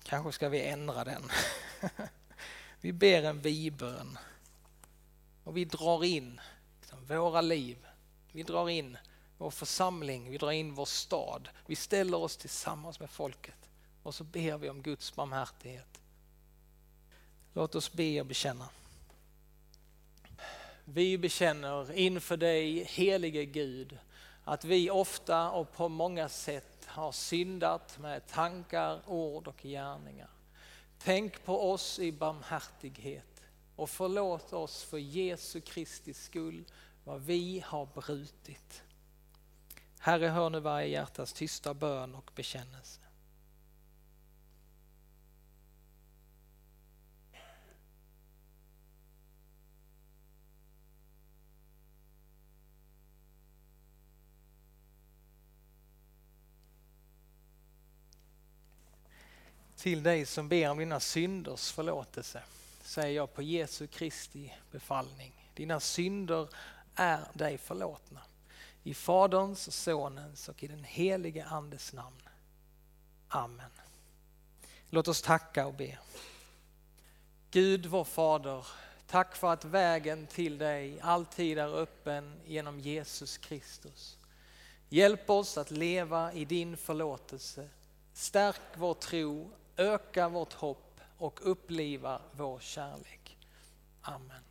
Kanske 0.04 0.32
ska 0.32 0.50
vi 0.50 0.66
ändra 0.66 1.04
den. 1.04 1.24
Vi 2.82 2.94
ber 2.94 3.24
en 3.24 3.42
Vi-bön. 3.42 4.18
Och 5.44 5.58
vi 5.58 5.66
drar 5.66 6.04
in 6.04 6.42
liksom, 6.80 7.06
våra 7.06 7.42
liv. 7.42 7.78
Vi 8.32 8.44
drar 8.44 8.70
in 8.70 8.98
vår 9.38 9.52
församling, 9.52 10.30
vi 10.32 10.38
drar 10.38 10.52
in 10.52 10.74
vår 10.74 10.86
stad. 10.86 11.50
Vi 11.66 11.76
ställer 11.76 12.18
oss 12.18 12.38
tillsammans 12.38 13.00
med 13.00 13.10
folket 13.10 13.70
och 14.04 14.16
så 14.16 14.24
ber 14.24 14.58
vi 14.58 14.70
om 14.70 14.82
Guds 14.82 15.16
barmhärtighet. 15.16 16.02
Låt 17.54 17.76
oss 17.76 17.94
be 17.94 18.20
och 18.20 18.26
bekänna 18.26 18.70
vi 20.86 21.18
bekänner 21.18 21.92
inför 21.92 22.38
dig, 22.38 22.84
helige 22.84 23.46
Gud, 23.46 23.98
att 24.44 24.66
vi 24.66 24.90
ofta 24.90 25.52
och 25.52 25.72
på 25.72 25.90
många 25.90 26.30
sätt 26.30 26.86
har 26.86 27.12
syndat 27.12 28.00
med 28.00 28.28
tankar, 28.28 29.02
ord 29.08 29.48
och 29.48 29.62
gärningar. 29.64 30.30
Tänk 31.00 31.46
på 31.46 31.72
oss 31.72 32.00
i 32.00 32.12
barmhärtighet 32.12 33.44
och 33.76 33.90
förlåt 33.90 34.54
oss 34.54 34.84
för 34.84 34.98
Jesu 34.98 35.62
Kristi 35.62 36.14
skull 36.14 36.66
vad 37.04 37.22
vi 37.22 37.64
har 37.66 37.86
brutit. 37.86 38.84
Herre, 40.00 40.28
hör 40.28 40.50
nu 40.50 40.60
varje 40.60 40.88
hjärtas 40.88 41.34
tysta 41.34 41.74
bön 41.74 42.16
och 42.16 42.32
bekännelse. 42.36 43.02
Till 59.78 60.04
dig 60.04 60.26
som 60.26 60.50
ber 60.50 60.70
om 60.70 60.78
dina 60.78 61.00
synders 61.00 61.72
förlåtelse, 61.72 62.44
säger 62.82 63.16
jag 63.16 63.34
på 63.34 63.42
Jesu 63.42 63.88
Kristi 63.88 64.54
befallning. 64.72 65.50
Dina 65.54 65.80
synder 65.80 66.48
är 66.96 67.28
dig 67.34 67.58
förlåtna. 67.58 68.22
I 68.84 68.94
Faderns, 68.94 69.68
och 69.68 69.74
Sonens 69.74 70.50
och 70.50 70.64
i 70.64 70.68
den 70.68 70.84
helige 70.84 71.46
Andes 71.46 71.94
namn. 71.94 72.22
Amen. 73.28 73.72
Låt 74.90 75.08
oss 75.08 75.22
tacka 75.22 75.66
och 75.66 75.74
be. 75.74 75.98
Gud 77.52 77.86
vår 77.86 78.04
Fader, 78.04 78.68
tack 79.08 79.36
för 79.36 79.54
att 79.54 79.66
vägen 79.66 80.28
till 80.28 80.58
dig 80.58 81.00
alltid 81.02 81.58
är 81.58 81.76
öppen 81.76 82.34
genom 82.46 82.80
Jesus 82.80 83.38
Kristus. 83.38 84.18
Hjälp 84.90 85.30
oss 85.30 85.58
att 85.58 85.72
leva 85.72 86.34
i 86.34 86.46
din 86.46 86.78
förlåtelse. 86.78 87.70
Stärk 88.14 88.62
vår 88.76 88.94
tro 88.94 89.52
öka 89.78 90.30
vårt 90.30 90.54
hopp 90.54 91.02
och 91.18 91.40
uppliva 91.52 92.22
vår 92.32 92.60
kärlek. 92.60 93.38
Amen. 94.02 94.44